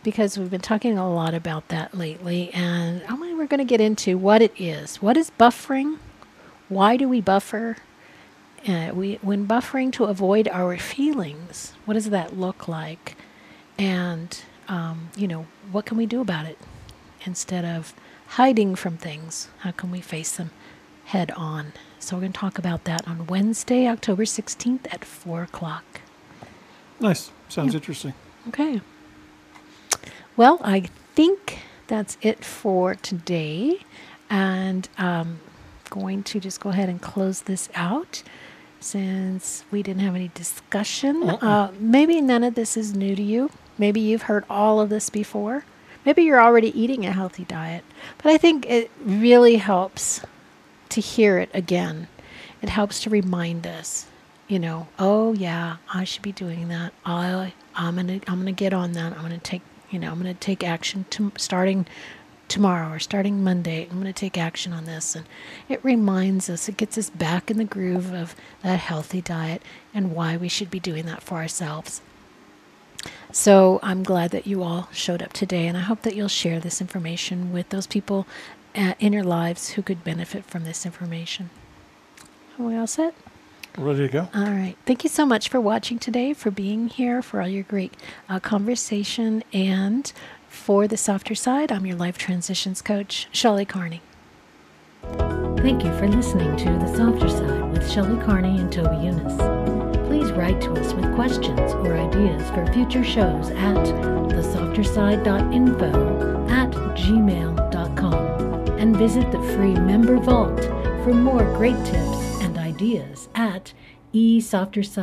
because 0.03 0.37
we've 0.37 0.49
been 0.49 0.61
talking 0.61 0.97
a 0.97 1.13
lot 1.13 1.33
about 1.33 1.67
that 1.69 1.95
lately. 1.95 2.51
And 2.53 3.01
we're 3.19 3.47
going 3.47 3.57
to 3.57 3.65
get 3.65 3.81
into 3.81 4.17
what 4.17 4.41
it 4.41 4.53
is. 4.55 5.01
What 5.01 5.17
is 5.17 5.31
buffering? 5.31 5.97
Why 6.69 6.95
do 6.95 7.09
we 7.09 7.21
buffer? 7.21 7.77
Uh, 8.67 8.91
we 8.93 9.15
when 9.23 9.47
buffering 9.47 9.91
to 9.93 10.03
avoid 10.03 10.47
our 10.49 10.77
feelings, 10.77 11.73
what 11.85 11.95
does 11.95 12.11
that 12.11 12.37
look 12.37 12.67
like? 12.67 13.17
And 13.79 14.39
um, 14.67 15.09
you 15.15 15.27
know, 15.27 15.47
what 15.71 15.85
can 15.87 15.97
we 15.97 16.05
do 16.05 16.21
about 16.21 16.45
it 16.45 16.59
instead 17.25 17.65
of 17.65 17.95
hiding 18.27 18.75
from 18.75 18.97
things? 18.97 19.49
How 19.61 19.71
can 19.71 19.89
we 19.89 20.01
face 20.01 20.35
them 20.35 20.51
head 21.05 21.31
on? 21.31 21.73
So 21.99 22.15
we're 22.15 22.21
going 22.21 22.33
to 22.33 22.39
talk 22.39 22.59
about 22.59 22.83
that 22.83 23.07
on 23.07 23.25
Wednesday, 23.25 23.87
October 23.87 24.25
sixteenth 24.25 24.85
at 24.93 25.03
four 25.03 25.41
o'clock. 25.41 26.01
Nice. 26.99 27.31
Sounds 27.49 27.73
yeah. 27.73 27.79
interesting. 27.79 28.13
Okay. 28.49 28.81
Well, 30.37 30.59
I 30.63 30.81
think 31.15 31.59
that's 31.87 32.17
it 32.21 32.43
for 32.43 32.95
today, 32.95 33.79
and 34.29 34.87
um, 34.97 35.39
going 35.89 36.23
to 36.23 36.39
just 36.39 36.59
go 36.59 36.69
ahead 36.69 36.89
and 36.89 37.01
close 37.01 37.41
this 37.41 37.69
out 37.75 38.23
since 38.79 39.63
we 39.71 39.83
didn't 39.83 40.01
have 40.01 40.15
any 40.15 40.31
discussion. 40.33 41.29
Uh-uh. 41.29 41.47
Uh, 41.47 41.71
maybe 41.79 42.19
none 42.21 42.43
of 42.43 42.55
this 42.55 42.75
is 42.75 42.95
new 42.95 43.15
to 43.15 43.21
you. 43.21 43.51
Maybe 43.77 43.99
you've 43.99 44.23
heard 44.23 44.45
all 44.49 44.79
of 44.79 44.89
this 44.89 45.09
before. 45.09 45.65
Maybe 46.05 46.23
you're 46.23 46.41
already 46.41 46.77
eating 46.79 47.05
a 47.05 47.11
healthy 47.11 47.45
diet. 47.45 47.83
But 48.17 48.31
I 48.31 48.37
think 48.37 48.67
it 48.67 48.89
really 49.03 49.57
helps 49.57 50.21
to 50.89 51.01
hear 51.01 51.37
it 51.37 51.49
again. 51.53 52.07
It 52.61 52.69
helps 52.69 53.01
to 53.01 53.09
remind 53.09 53.67
us, 53.67 54.07
you 54.47 54.59
know, 54.59 54.87
oh 54.97 55.33
yeah, 55.33 55.77
I 55.93 56.03
should 56.03 56.21
be 56.21 56.31
doing 56.31 56.67
that. 56.69 56.93
I 57.05 57.53
I'm 57.75 57.95
gonna 57.95 58.19
I'm 58.27 58.39
gonna 58.39 58.51
get 58.51 58.73
on 58.73 58.93
that. 58.93 59.13
I'm 59.13 59.21
gonna 59.21 59.37
take 59.37 59.61
you 59.91 59.99
know 59.99 60.11
I'm 60.11 60.17
gonna 60.17 60.33
take 60.33 60.63
action 60.63 61.05
to 61.11 61.31
starting 61.37 61.85
tomorrow 62.51 62.91
or 62.91 62.99
starting 62.99 63.43
Monday, 63.43 63.87
I'm 63.89 64.01
going 64.01 64.03
to 64.03 64.13
take 64.13 64.37
action 64.37 64.73
on 64.73 64.83
this. 64.83 65.15
And 65.15 65.25
it 65.69 65.83
reminds 65.83 66.49
us, 66.49 66.67
it 66.67 66.75
gets 66.75 66.97
us 66.97 67.09
back 67.09 67.49
in 67.49 67.57
the 67.57 67.63
groove 67.63 68.13
of 68.13 68.35
that 68.61 68.77
healthy 68.77 69.21
diet 69.21 69.61
and 69.93 70.13
why 70.13 70.35
we 70.35 70.49
should 70.49 70.69
be 70.69 70.79
doing 70.79 71.05
that 71.05 71.23
for 71.23 71.35
ourselves. 71.35 72.01
So 73.31 73.79
I'm 73.81 74.03
glad 74.03 74.31
that 74.31 74.45
you 74.45 74.63
all 74.63 74.89
showed 74.91 75.23
up 75.23 75.31
today, 75.31 75.65
and 75.65 75.77
I 75.77 75.81
hope 75.81 76.01
that 76.01 76.15
you'll 76.15 76.27
share 76.27 76.59
this 76.59 76.81
information 76.81 77.53
with 77.53 77.69
those 77.69 77.87
people 77.87 78.27
uh, 78.75 78.93
in 78.99 79.13
your 79.13 79.23
lives 79.23 79.71
who 79.71 79.81
could 79.81 80.03
benefit 80.03 80.43
from 80.45 80.65
this 80.65 80.85
information. 80.85 81.49
Are 82.59 82.65
we 82.65 82.75
all 82.75 82.87
set? 82.87 83.15
Ready 83.77 84.07
to 84.07 84.11
go. 84.11 84.29
All 84.33 84.51
right. 84.51 84.75
Thank 84.85 85.03
you 85.03 85.09
so 85.09 85.25
much 85.25 85.49
for 85.49 85.61
watching 85.61 85.97
today, 85.97 86.33
for 86.33 86.51
being 86.51 86.89
here, 86.89 87.21
for 87.21 87.41
all 87.41 87.47
your 87.47 87.63
great 87.63 87.93
uh, 88.27 88.39
conversation, 88.39 89.43
and 89.53 90.11
for 90.49 90.87
the 90.87 90.97
softer 90.97 91.35
side, 91.35 91.71
I'm 91.71 91.85
your 91.85 91.95
life 91.95 92.17
transitions 92.17 92.81
coach, 92.81 93.29
Shelly 93.31 93.65
Carney. 93.65 94.01
Thank 95.61 95.83
you 95.83 95.91
for 95.97 96.07
listening 96.07 96.55
to 96.57 96.65
The 96.65 96.95
Softer 96.95 97.29
Side 97.29 97.71
with 97.71 97.89
Shelly 97.89 98.21
Carney 98.23 98.59
and 98.59 98.71
Toby 98.71 98.89
Younis. 98.89 99.37
Please 100.07 100.31
write 100.31 100.61
to 100.61 100.73
us 100.73 100.93
with 100.93 101.13
questions 101.15 101.73
or 101.73 101.97
ideas 101.97 102.47
for 102.49 102.65
future 102.73 103.03
shows 103.03 103.49
at 103.51 103.77
thesofterside.info 104.27 106.49
at 106.49 106.71
gmail.com 106.71 108.15
and 108.79 108.97
visit 108.97 109.31
the 109.31 109.41
free 109.55 109.75
member 109.75 110.17
vault 110.17 110.59
for 111.03 111.13
more 111.13 111.43
great 111.55 111.77
tips 111.85 112.17
and 112.17 112.30
ideas 112.81 113.29
at 113.35 113.73
eSofterside. 114.13 115.01